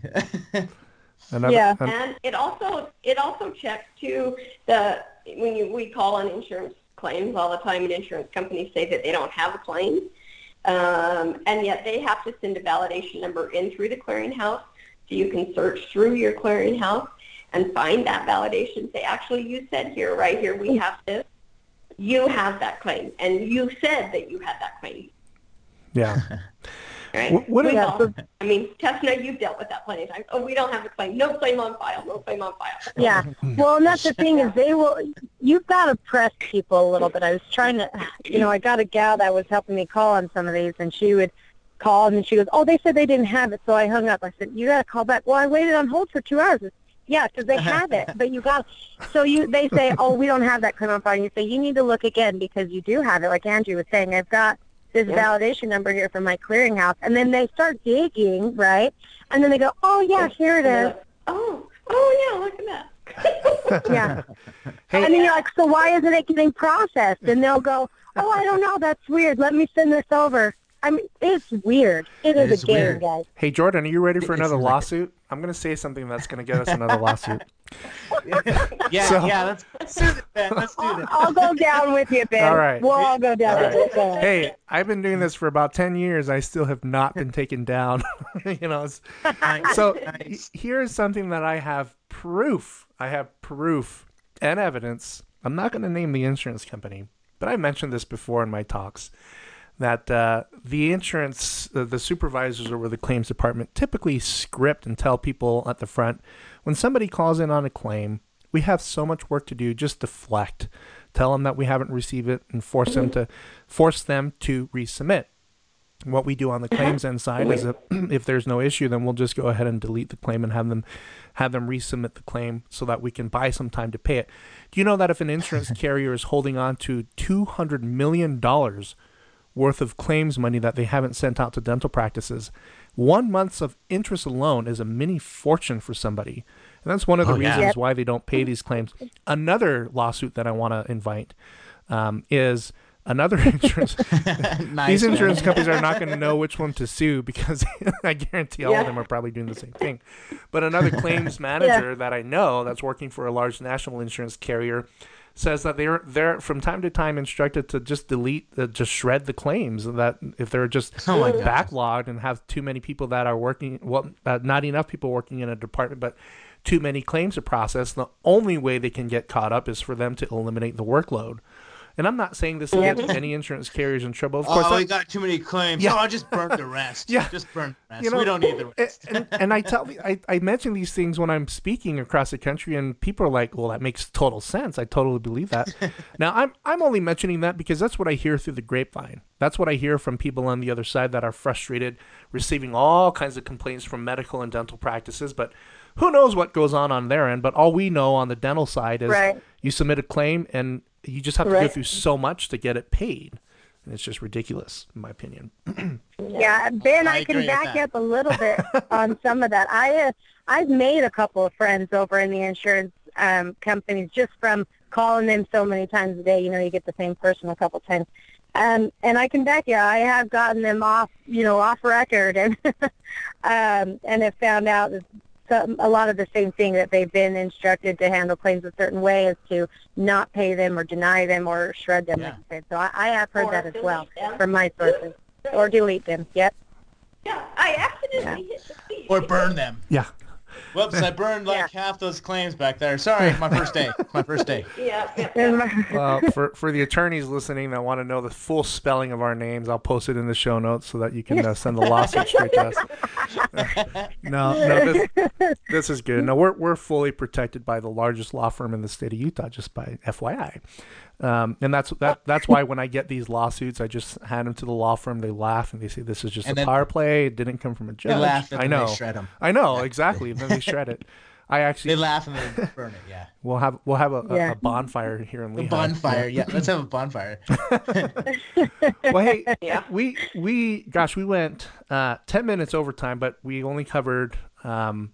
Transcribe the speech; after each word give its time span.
Another, 1.32 1.52
Yeah. 1.52 1.76
an- 1.80 1.88
And 1.90 2.16
it 2.22 2.34
also 2.34 2.88
it 3.02 3.18
also 3.18 3.50
checks 3.50 3.84
too 4.00 4.36
the 4.64 5.04
when 5.36 5.54
you 5.54 5.70
we 5.70 5.90
call 5.90 6.14
on 6.16 6.28
insurance 6.28 6.74
claims 6.96 7.36
all 7.36 7.50
the 7.50 7.58
time, 7.58 7.82
and 7.82 7.92
insurance 7.92 8.28
companies 8.32 8.70
say 8.72 8.88
that 8.88 9.02
they 9.02 9.12
don't 9.12 9.30
have 9.32 9.54
a 9.54 9.58
claim, 9.58 10.08
um, 10.64 11.42
and 11.46 11.66
yet 11.66 11.84
they 11.84 12.00
have 12.00 12.24
to 12.24 12.34
send 12.40 12.56
a 12.56 12.60
validation 12.62 13.20
number 13.20 13.50
in 13.50 13.70
through 13.72 13.90
the 13.90 13.96
clearinghouse, 13.96 14.62
so 15.08 15.14
you 15.14 15.28
can 15.28 15.52
search 15.54 15.90
through 15.92 16.14
your 16.14 16.32
clearinghouse 16.32 17.08
and 17.52 17.72
find 17.72 18.06
that 18.06 18.26
validation. 18.26 18.92
Say, 18.92 19.02
actually, 19.02 19.42
you 19.42 19.66
said 19.70 19.92
here, 19.92 20.14
right 20.16 20.38
here, 20.38 20.56
we 20.56 20.76
have 20.76 20.94
this. 21.06 21.24
You 21.98 22.26
have 22.26 22.58
that 22.60 22.80
claim, 22.80 23.12
and 23.18 23.46
you 23.48 23.70
said 23.80 24.10
that 24.12 24.30
you 24.30 24.38
had 24.40 24.56
that 24.60 24.80
claim. 24.80 25.10
yeah. 25.92 26.20
Right? 27.14 27.30
What- 27.30 27.46
what 27.50 27.64
We 27.66 27.72
about- 27.72 28.00
all- 28.00 28.14
I 28.40 28.44
mean, 28.46 28.70
Tessina, 28.78 29.22
you've 29.22 29.38
dealt 29.38 29.58
with 29.58 29.68
that 29.68 29.84
plenty 29.84 30.04
of 30.04 30.08
times. 30.08 30.24
Oh, 30.30 30.40
we 30.40 30.54
don't 30.54 30.72
have 30.72 30.86
a 30.86 30.88
claim. 30.88 31.14
No 31.14 31.34
claim 31.34 31.60
on 31.60 31.76
file. 31.76 32.02
No 32.06 32.20
claim 32.20 32.40
on 32.42 32.54
file. 32.58 32.70
Yeah. 32.96 33.24
Well, 33.58 33.76
and 33.76 33.84
that's 33.84 34.02
the 34.04 34.14
thing 34.14 34.38
is 34.38 34.50
they 34.54 34.72
will. 34.72 34.96
You've 35.38 35.66
got 35.66 35.86
to 35.86 35.96
press 35.96 36.30
people 36.38 36.88
a 36.88 36.90
little 36.90 37.10
bit. 37.10 37.22
I 37.22 37.32
was 37.32 37.42
trying 37.50 37.76
to, 37.76 37.90
you 38.24 38.38
know, 38.38 38.50
I 38.50 38.56
got 38.56 38.80
a 38.80 38.84
gal 38.84 39.18
that 39.18 39.34
was 39.34 39.44
helping 39.50 39.74
me 39.74 39.84
call 39.84 40.14
on 40.14 40.30
some 40.32 40.48
of 40.48 40.54
these, 40.54 40.72
and 40.78 40.90
she 40.94 41.12
would 41.14 41.30
call 41.78 42.06
and 42.06 42.24
she 42.26 42.34
goes, 42.36 42.46
"Oh, 42.50 42.64
they 42.64 42.78
said 42.78 42.94
they 42.94 43.04
didn't 43.04 43.26
have 43.26 43.52
it," 43.52 43.60
so 43.66 43.74
I 43.74 43.88
hung 43.88 44.08
up. 44.08 44.20
I 44.24 44.32
said, 44.38 44.52
"You 44.54 44.68
got 44.68 44.78
to 44.78 44.84
call 44.84 45.04
back." 45.04 45.24
Well, 45.26 45.36
I 45.36 45.46
waited 45.46 45.74
on 45.74 45.88
hold 45.88 46.08
for 46.10 46.22
two 46.22 46.40
hours. 46.40 46.62
Yeah, 47.06 47.26
because 47.26 47.44
they 47.46 47.58
have 47.60 47.92
it, 47.92 48.10
but 48.16 48.30
you 48.32 48.40
got. 48.40 48.66
So 49.12 49.22
you, 49.24 49.46
they 49.46 49.68
say, 49.70 49.92
"Oh, 49.98 50.14
we 50.14 50.26
don't 50.26 50.42
have 50.42 50.60
that 50.62 50.76
criminal 50.76 51.00
file." 51.00 51.14
And 51.14 51.24
you 51.24 51.30
say, 51.34 51.42
"You 51.42 51.58
need 51.58 51.74
to 51.74 51.82
look 51.82 52.04
again 52.04 52.38
because 52.38 52.70
you 52.70 52.80
do 52.80 53.00
have 53.02 53.22
it." 53.24 53.28
Like 53.28 53.44
Andrew 53.44 53.76
was 53.76 53.86
saying, 53.90 54.14
I've 54.14 54.28
got 54.28 54.58
this 54.92 55.08
Yeah. 55.08 55.16
validation 55.16 55.68
number 55.68 55.92
here 55.92 56.08
from 56.08 56.24
my 56.24 56.36
clearinghouse, 56.36 56.94
and 57.02 57.16
then 57.16 57.30
they 57.30 57.48
start 57.48 57.82
digging, 57.84 58.54
right? 58.56 58.94
And 59.30 59.42
then 59.42 59.50
they 59.50 59.58
go, 59.58 59.72
"Oh 59.82 60.00
yeah, 60.00 60.28
oh, 60.30 60.34
here 60.34 60.58
it 60.58 60.66
is." 60.66 60.92
Oh, 61.26 61.68
oh 61.88 62.30
yeah, 62.32 62.38
look 62.38 62.58
at 62.58 62.66
that. 62.66 62.88
Yeah. 63.90 64.22
Hey- 64.88 65.04
and 65.04 65.12
then 65.14 65.22
you're 65.24 65.34
like, 65.34 65.48
so 65.56 65.66
why 65.66 65.90
isn't 65.96 66.12
it 66.12 66.26
getting 66.26 66.52
processed? 66.52 67.22
And 67.22 67.42
they'll 67.42 67.60
go, 67.60 67.88
oh, 68.16 68.30
I 68.30 68.44
don't 68.44 68.60
know. 68.60 68.78
That's 68.78 69.06
weird. 69.08 69.38
Let 69.38 69.54
me 69.54 69.66
send 69.74 69.92
this 69.92 70.04
over. 70.10 70.54
I 70.82 70.90
mean, 70.90 71.06
it's 71.20 71.50
weird. 71.50 72.08
It 72.24 72.36
It 72.36 72.50
is, 72.50 72.58
is 72.58 72.64
a 72.64 72.66
game, 72.66 72.74
weird. 72.76 73.00
guys. 73.00 73.24
Hey, 73.36 73.50
Jordan, 73.50 73.84
are 73.84 73.88
you 73.88 74.00
ready 74.00 74.20
for 74.20 74.32
It 74.32 74.40
another 74.40 74.54
seems 74.54 74.64
like 74.64 74.72
lawsuit? 74.72 75.14
I'm 75.30 75.40
going 75.40 75.52
to 75.52 75.58
say 75.58 75.76
something 75.76 76.08
that's 76.08 76.26
going 76.26 76.44
to 76.44 76.52
get 76.52 76.60
us 76.60 76.68
another 76.74 76.96
lawsuit. 76.98 77.42
yeah, 78.90 79.06
So- 79.08 79.24
yeah. 79.26 79.44
Let's, 79.44 79.64
let's 79.80 79.94
do 79.94 80.04
this, 80.06 80.22
Ben. 80.34 80.52
Let's 80.56 80.74
do 80.74 80.82
I'll, 80.84 80.96
this. 80.96 81.06
I'll 81.10 81.32
go 81.32 81.54
down 81.54 81.92
with 81.92 82.10
you, 82.10 82.24
Ben. 82.26 82.44
All 82.50 82.56
right. 82.56 82.80
We'll 82.82 82.90
all 82.92 83.18
go 83.18 83.34
down 83.34 83.64
All 83.64 83.70
with 83.84 83.94
you. 83.94 84.02
Hey, 84.20 84.52
I've 84.68 84.86
been 84.86 85.02
doing 85.02 85.20
this 85.20 85.34
for 85.34 85.46
about 85.46 85.72
10 85.72 85.96
years. 85.96 86.28
I 86.28 86.40
still 86.40 86.64
have 86.66 86.84
not 86.84 87.14
been 87.14 87.30
taken 87.30 87.64
down. 87.64 88.02
you 88.44 88.68
know, 88.68 88.86
Nice, 89.40 89.74
so 89.74 89.96
nice. 90.04 90.50
here's 90.52 90.90
something 90.92 91.30
that 91.30 91.42
I 91.44 91.58
have 91.60 91.94
proof. 92.08 92.86
I 92.98 93.08
have 93.08 93.40
proof 93.40 94.06
and 94.40 94.58
evidence. 94.58 95.22
I'm 95.44 95.54
not 95.54 95.72
going 95.72 95.82
to 95.82 95.88
name 95.88 96.12
the 96.12 96.24
insurance 96.24 96.64
company, 96.64 97.04
but 97.38 97.48
I 97.48 97.56
mentioned 97.56 97.92
this 97.92 98.04
before 98.04 98.42
in 98.42 98.50
my 98.50 98.62
talks 98.62 99.10
that 99.78 100.10
uh, 100.10 100.44
the 100.64 100.92
insurance, 100.92 101.68
uh, 101.74 101.84
the 101.84 101.98
supervisors 101.98 102.70
over 102.70 102.88
the 102.88 102.96
claims 102.96 103.28
department 103.28 103.74
typically 103.74 104.18
script 104.18 104.86
and 104.86 104.96
tell 104.96 105.18
people 105.18 105.64
at 105.66 105.78
the 105.78 105.86
front 105.86 106.20
when 106.62 106.74
somebody 106.74 107.08
calls 107.08 107.40
in 107.40 107.50
on 107.50 107.64
a 107.64 107.70
claim, 107.70 108.20
we 108.52 108.60
have 108.60 108.80
so 108.80 109.04
much 109.04 109.28
work 109.30 109.46
to 109.46 109.54
do. 109.54 109.74
Just 109.74 110.00
deflect, 110.00 110.68
tell 111.14 111.32
them 111.32 111.42
that 111.42 111.56
we 111.56 111.64
haven't 111.64 111.90
received 111.90 112.28
it, 112.28 112.42
and 112.52 112.62
force 112.62 112.94
them 112.94 113.10
to 113.10 113.26
force 113.66 114.02
them 114.02 114.34
to 114.40 114.68
resubmit. 114.68 115.24
What 116.04 116.26
we 116.26 116.34
do 116.34 116.50
on 116.50 116.62
the 116.62 116.68
claims 116.68 117.04
end 117.04 117.20
side 117.20 117.48
is 117.50 117.62
that 117.62 117.76
if 117.90 118.24
there's 118.24 118.46
no 118.46 118.60
issue, 118.60 118.88
then 118.88 119.04
we'll 119.04 119.14
just 119.14 119.36
go 119.36 119.46
ahead 119.46 119.68
and 119.68 119.80
delete 119.80 120.08
the 120.08 120.16
claim 120.16 120.42
and 120.44 120.52
have 120.52 120.68
them 120.68 120.84
have 121.34 121.52
them 121.52 121.68
resubmit 121.68 122.14
the 122.14 122.22
claim 122.22 122.64
so 122.68 122.84
that 122.84 123.00
we 123.00 123.10
can 123.10 123.28
buy 123.28 123.50
some 123.50 123.70
time 123.70 123.90
to 123.92 123.98
pay 123.98 124.18
it. 124.18 124.28
Do 124.70 124.80
you 124.80 124.84
know 124.84 124.96
that 124.96 125.10
if 125.10 125.20
an 125.20 125.30
insurance 125.30 125.70
carrier 125.76 126.12
is 126.12 126.24
holding 126.24 126.56
on 126.56 126.76
to 126.76 127.04
two 127.16 127.44
hundred 127.44 127.82
million 127.82 128.40
dollars 128.40 128.94
worth 129.54 129.80
of 129.80 129.96
claims 129.96 130.38
money 130.38 130.58
that 130.58 130.76
they 130.76 130.84
haven't 130.84 131.14
sent 131.14 131.38
out 131.38 131.52
to 131.54 131.60
dental 131.60 131.90
practices, 131.90 132.50
one 132.94 133.30
month's 133.30 133.60
of 133.60 133.76
interest 133.88 134.26
alone 134.26 134.66
is 134.66 134.80
a 134.80 134.84
mini 134.84 135.18
fortune 135.18 135.80
for 135.80 135.94
somebody. 135.94 136.44
And 136.84 136.90
that's 136.92 137.06
one 137.06 137.20
of 137.20 137.26
the 137.26 137.34
Oh, 137.34 137.38
yeah. 137.38 137.56
reasons 137.56 137.76
why 137.76 137.92
they 137.92 138.04
don't 138.04 138.26
pay 138.26 138.44
these 138.44 138.62
claims. 138.62 138.92
Another 139.26 139.88
lawsuit 139.92 140.34
that 140.34 140.46
I 140.46 140.50
want 140.52 140.72
to 140.72 140.90
invite 140.90 141.32
um, 141.88 142.24
is 142.30 142.72
another 143.06 143.38
insurance. 143.48 143.96
nice, 144.72 144.88
These 144.88 145.02
man. 145.02 145.12
insurance 145.12 145.40
companies 145.42 145.68
are 145.68 145.80
not 145.80 145.98
going 145.98 146.08
to 146.10 146.16
know 146.16 146.36
which 146.36 146.58
one 146.58 146.72
to 146.74 146.86
sue 146.86 147.22
because 147.22 147.64
I 148.04 148.14
guarantee 148.14 148.64
all 148.64 148.72
Yeah. 148.72 148.80
of 148.80 148.86
them 148.86 148.98
are 148.98 149.04
probably 149.04 149.30
doing 149.30 149.46
the 149.46 149.54
same 149.54 149.72
thing. 149.72 150.00
But 150.50 150.64
another 150.64 150.90
claims 150.90 151.38
manager 151.40 151.94
that 151.94 152.12
I 152.12 152.22
know 152.22 152.64
that's 152.64 152.82
working 152.82 153.10
for 153.10 153.26
a 153.26 153.32
large 153.32 153.60
national 153.60 154.00
insurance 154.00 154.36
carrier 154.36 154.86
says 155.34 155.62
that 155.62 155.76
they're 155.76 156.02
they're 156.06 156.40
from 156.40 156.60
time 156.60 156.82
to 156.82 156.90
time 156.90 157.18
instructed 157.18 157.68
to 157.70 157.80
just 157.80 158.08
delete, 158.08 158.48
uh, 158.56 158.66
just 158.66 158.90
shred 158.92 159.26
the 159.26 159.32
claims. 159.32 159.84
That 159.84 160.18
if 160.38 160.50
they're 160.50 160.68
just 160.68 160.94
Oh 161.08 161.32
gosh. 161.32 161.42
backlogged 161.42 162.08
and 162.08 162.20
have 162.20 162.46
too 162.46 162.62
many 162.62 162.80
people 162.80 163.06
that 163.08 163.26
are 163.26 163.36
working, 163.36 163.78
well, 163.82 164.10
uh, 164.26 164.38
not 164.42 164.64
enough 164.64 164.88
people 164.88 165.10
working 165.10 165.40
in 165.40 165.48
a 165.48 165.56
department, 165.56 166.00
but 166.00 166.16
too 166.64 166.78
many 166.80 167.02
claims 167.02 167.34
to 167.34 167.42
process, 167.42 167.92
the 167.92 168.06
only 168.24 168.56
way 168.56 168.78
they 168.78 168.90
can 168.90 169.08
get 169.08 169.26
caught 169.28 169.52
up 169.52 169.68
is 169.68 169.80
for 169.80 169.94
them 169.94 170.14
to 170.16 170.28
eliminate 170.30 170.76
the 170.76 170.84
workload. 170.84 171.38
And 171.98 172.06
I'm 172.06 172.16
not 172.16 172.36
saying 172.36 172.58
this 172.58 172.70
to 172.70 172.80
get 172.80 172.98
any 173.10 173.34
insurance 173.34 173.68
carriers 173.68 174.04
in 174.04 174.12
trouble. 174.12 174.40
Of 174.40 174.46
course, 174.46 174.66
oh, 174.66 174.70
that- 174.70 174.76
we 174.76 174.84
got 174.84 175.08
too 175.08 175.20
many 175.20 175.38
claims. 175.38 175.82
Yeah. 175.82 175.96
Oh, 175.98 176.06
just 176.06 176.30
burn 176.30 176.48
the 176.48 176.66
rest. 176.66 177.10
Yeah. 177.12 177.28
Just 177.28 177.52
burn 177.52 177.76
the 177.88 177.94
rest. 177.94 178.04
You 178.04 178.10
know, 178.10 178.18
we 178.18 178.24
don't 178.24 178.40
need 178.40 178.56
the 178.58 178.66
and- 178.66 178.74
rest. 178.78 179.04
And, 179.10 179.26
and 179.32 179.52
I 179.54 179.60
tell 179.60 179.88
I, 180.02 180.18
I 180.28 180.38
mention 180.38 180.72
these 180.72 180.92
things 180.92 181.18
when 181.18 181.28
I'm 181.30 181.48
speaking 181.48 182.00
across 182.00 182.30
the 182.30 182.38
country, 182.38 182.74
and 182.76 182.98
people 183.00 183.26
are 183.26 183.30
like, 183.30 183.56
"Well, 183.56 183.68
that 183.68 183.82
makes 183.82 184.08
total 184.10 184.40
sense. 184.40 184.78
I 184.78 184.84
totally 184.84 185.18
believe 185.18 185.50
that." 185.50 185.74
now, 186.18 186.32
I'm 186.34 186.52
I'm 186.64 186.82
only 186.82 187.00
mentioning 187.00 187.40
that 187.40 187.56
because 187.56 187.78
that's 187.78 187.98
what 187.98 188.08
I 188.08 188.14
hear 188.14 188.38
through 188.38 188.54
the 188.54 188.62
grapevine. 188.62 189.20
That's 189.38 189.58
what 189.58 189.68
I 189.68 189.74
hear 189.74 189.98
from 189.98 190.16
people 190.16 190.46
on 190.46 190.60
the 190.60 190.70
other 190.70 190.84
side 190.84 191.12
that 191.12 191.24
are 191.24 191.32
frustrated, 191.32 191.98
receiving 192.30 192.74
all 192.74 193.12
kinds 193.12 193.36
of 193.36 193.44
complaints 193.44 193.84
from 193.84 194.04
medical 194.04 194.40
and 194.42 194.50
dental 194.50 194.78
practices, 194.78 195.32
but. 195.32 195.52
Who 195.96 196.10
knows 196.10 196.34
what 196.34 196.52
goes 196.52 196.72
on 196.74 196.90
on 196.92 197.08
their 197.08 197.28
end? 197.28 197.42
But 197.42 197.54
all 197.54 197.72
we 197.72 197.90
know 197.90 198.14
on 198.14 198.28
the 198.28 198.36
dental 198.36 198.66
side 198.66 199.02
is 199.02 199.10
Right. 199.10 199.40
you 199.60 199.70
submit 199.70 199.98
a 199.98 200.02
claim 200.02 200.46
and 200.52 200.82
you 201.04 201.20
just 201.20 201.36
have 201.38 201.46
to 201.48 201.52
go 201.52 201.68
through 201.68 201.84
so 201.84 202.16
much 202.16 202.48
to 202.48 202.56
get 202.56 202.76
it 202.76 202.90
paid. 202.90 203.38
And 203.84 203.92
it's 203.92 204.02
just 204.02 204.22
ridiculous, 204.22 204.86
in 204.94 205.00
my 205.00 205.10
opinion. 205.10 205.50
Yeah, 206.28 206.70
Ben, 206.70 207.08
I 207.08 207.18
I, 207.18 207.24
can 207.24 207.44
back 207.46 207.76
up 207.76 207.90
a 207.94 207.98
little 207.98 208.32
bit 208.38 208.60
on 208.90 209.18
some 209.22 209.42
of 209.42 209.50
that. 209.50 209.68
I 209.70 210.02
uh, 210.02 210.12
I've 210.46 210.68
made 210.68 211.02
a 211.02 211.10
couple 211.10 211.44
of 211.44 211.52
friends 211.54 211.92
over 211.92 212.20
in 212.20 212.30
the 212.30 212.40
insurance 212.40 212.92
um, 213.16 213.56
companies 213.60 214.08
just 214.14 214.32
from 214.40 214.66
calling 214.90 215.26
them 215.26 215.46
so 215.52 215.64
many 215.64 215.86
times 215.86 216.18
a 216.18 216.22
day. 216.22 216.40
You 216.40 216.50
know, 216.50 216.60
you 216.60 216.70
get 216.70 216.86
the 216.86 216.94
same 216.96 217.16
person 217.16 217.48
a 217.48 217.56
couple 217.56 217.80
times. 217.80 218.06
Um, 218.54 218.92
and 219.02 219.18
I 219.18 219.28
can 219.28 219.44
back 219.44 219.64
you. 219.66 219.76
I 219.76 219.98
have 219.98 220.30
gotten 220.30 220.62
them 220.62 220.82
off, 220.82 221.10
you 221.26 221.42
know, 221.42 221.58
off 221.58 221.82
record, 221.82 222.36
and 222.36 222.56
um, 223.44 223.98
and 224.04 224.22
have 224.22 224.34
found 224.36 224.68
out 224.68 224.92
that 224.92 225.04
some, 225.52 225.76
a 225.78 225.88
lot 225.88 226.08
of 226.08 226.16
the 226.16 226.26
same 226.32 226.50
thing 226.52 226.72
that 226.72 226.90
they've 226.90 227.12
been 227.12 227.36
instructed 227.36 227.98
to 227.98 228.08
handle 228.08 228.36
claims 228.36 228.64
a 228.64 228.72
certain 228.78 229.02
way 229.02 229.26
is 229.26 229.36
to 229.50 229.68
not 229.96 230.32
pay 230.32 230.54
them 230.54 230.78
or 230.78 230.84
deny 230.84 231.26
them 231.26 231.46
or 231.46 231.74
shred 231.74 232.06
them. 232.06 232.20
Like 232.20 232.32
Yeah. 232.32 232.36
you 232.38 232.44
said. 232.50 232.64
So 232.70 232.76
I, 232.76 232.90
I 232.94 233.08
have 233.08 233.30
heard 233.32 233.46
Or 233.46 233.50
that 233.52 233.66
as 233.66 233.82
well 233.82 234.08
them. 234.16 234.36
from 234.38 234.50
my 234.50 234.70
sources, 234.78 235.12
or 235.52 235.68
delete 235.68 236.04
them. 236.06 236.26
Yep. 236.32 236.54
Yeah, 237.26 237.42
I 237.56 237.74
accidentally 237.78 238.46
hit 238.48 238.64
the 238.66 238.74
speed. 238.74 239.06
Or 239.10 239.20
burn 239.20 239.54
them. 239.54 239.80
Yeah. 239.90 240.06
Whoops, 240.74 241.00
I 241.00 241.10
burned 241.22 241.46
like 241.46 241.70
half 241.70 241.98
those 241.98 242.20
claims 242.20 242.54
back 242.54 242.78
there. 242.78 242.98
Sorry, 242.98 243.36
my 243.38 243.48
first 243.48 243.74
day. 243.74 243.90
My 244.12 244.22
first 244.22 244.46
day. 244.46 244.64
Yeah, 244.82 245.10
yeah, 245.16 245.30
yeah. 245.36 245.82
well, 245.92 246.20
for 246.32 246.50
for 246.54 246.72
the 246.72 246.82
attorneys 246.82 247.26
listening 247.26 247.70
that 247.70 247.84
want 247.84 248.00
to 248.00 248.04
know 248.04 248.20
the 248.20 248.30
full 248.30 248.64
spelling 248.64 249.12
of 249.12 249.20
our 249.20 249.34
names, 249.34 249.68
I'll 249.68 249.78
post 249.78 250.08
it 250.08 250.16
in 250.16 250.26
the 250.26 250.34
show 250.34 250.58
notes 250.58 250.86
so 250.86 250.98
that 250.98 251.12
you 251.12 251.22
can 251.22 251.44
uh, 251.44 251.54
send 251.54 251.76
the 251.76 251.82
lawsuit 251.82 252.26
straight 252.26 252.52
to 252.52 252.72
us. 252.72 254.08
no, 254.22 254.52
no, 254.52 254.92
this, 254.92 255.58
this 255.68 255.90
is 255.90 256.00
good. 256.00 256.24
No, 256.24 256.34
we're 256.34 256.52
we're 256.52 256.76
fully 256.76 257.12
protected 257.12 257.64
by 257.64 257.80
the 257.80 257.88
largest 257.88 258.34
law 258.34 258.48
firm 258.48 258.74
in 258.74 258.82
the 258.82 258.88
state 258.88 259.12
of 259.12 259.18
Utah, 259.18 259.48
just 259.48 259.72
by 259.74 259.98
FYI. 260.06 260.60
Um, 261.22 261.56
and 261.60 261.72
that's 261.72 261.90
that. 262.00 262.22
That's 262.26 262.48
why 262.48 262.64
when 262.64 262.80
I 262.80 262.88
get 262.88 263.06
these 263.06 263.28
lawsuits, 263.28 263.80
I 263.80 263.86
just 263.86 264.20
hand 264.22 264.48
them 264.48 264.54
to 264.54 264.66
the 264.66 264.72
law 264.72 264.96
firm. 264.96 265.20
They 265.20 265.30
laugh 265.30 265.72
and 265.72 265.80
they 265.80 265.86
say, 265.86 266.02
"This 266.02 266.24
is 266.24 266.32
just 266.32 266.48
And 266.48 266.58
a 266.58 266.64
power 266.64 266.84
play. 266.84 267.26
It 267.26 267.36
didn't 267.36 267.58
come 267.58 267.76
from 267.76 267.88
a 267.88 267.92
judge." 267.92 268.12
They 268.14 268.18
laugh 268.18 268.52
I 268.52 268.66
know. 268.66 268.86
they 268.88 268.94
shred 268.94 269.14
them. 269.14 269.28
I 269.40 269.52
know 269.52 269.78
exactly. 269.78 270.32
then 270.32 270.48
they 270.48 270.58
shred 270.62 270.88
it. 270.88 271.04
I 271.48 271.60
actually 271.60 271.90
They 271.90 271.96
laugh 272.00 272.26
and 272.28 272.36
then 272.36 272.70
burn 272.74 272.92
it. 272.92 273.00
Yeah. 273.08 273.26
we'll 273.42 273.58
have 273.58 273.78
we'll 273.84 273.96
have 273.96 274.12
a, 274.12 274.20
a, 274.22 274.36
Yeah. 274.36 274.52
a 274.52 274.54
bonfire 274.54 275.18
here 275.18 275.42
in 275.42 275.54
The 275.54 275.62
Lehi. 275.64 275.70
bonfire. 275.70 276.26
Yeah. 276.28 276.44
Let's 276.50 276.66
have 276.66 276.80
a 276.80 276.84
bonfire. 276.84 277.40
well, 279.04 279.24
hey, 279.24 279.44
Yeah. 279.60 279.82
we 279.90 280.16
we 280.34 280.82
gosh, 280.84 281.14
we 281.16 281.24
went 281.24 281.68
uh, 281.90 282.16
ten 282.26 282.46
minutes 282.46 282.74
overtime, 282.74 283.18
but 283.18 283.36
we 283.42 283.62
only 283.64 283.84
covered 283.84 284.36
um, 284.64 285.12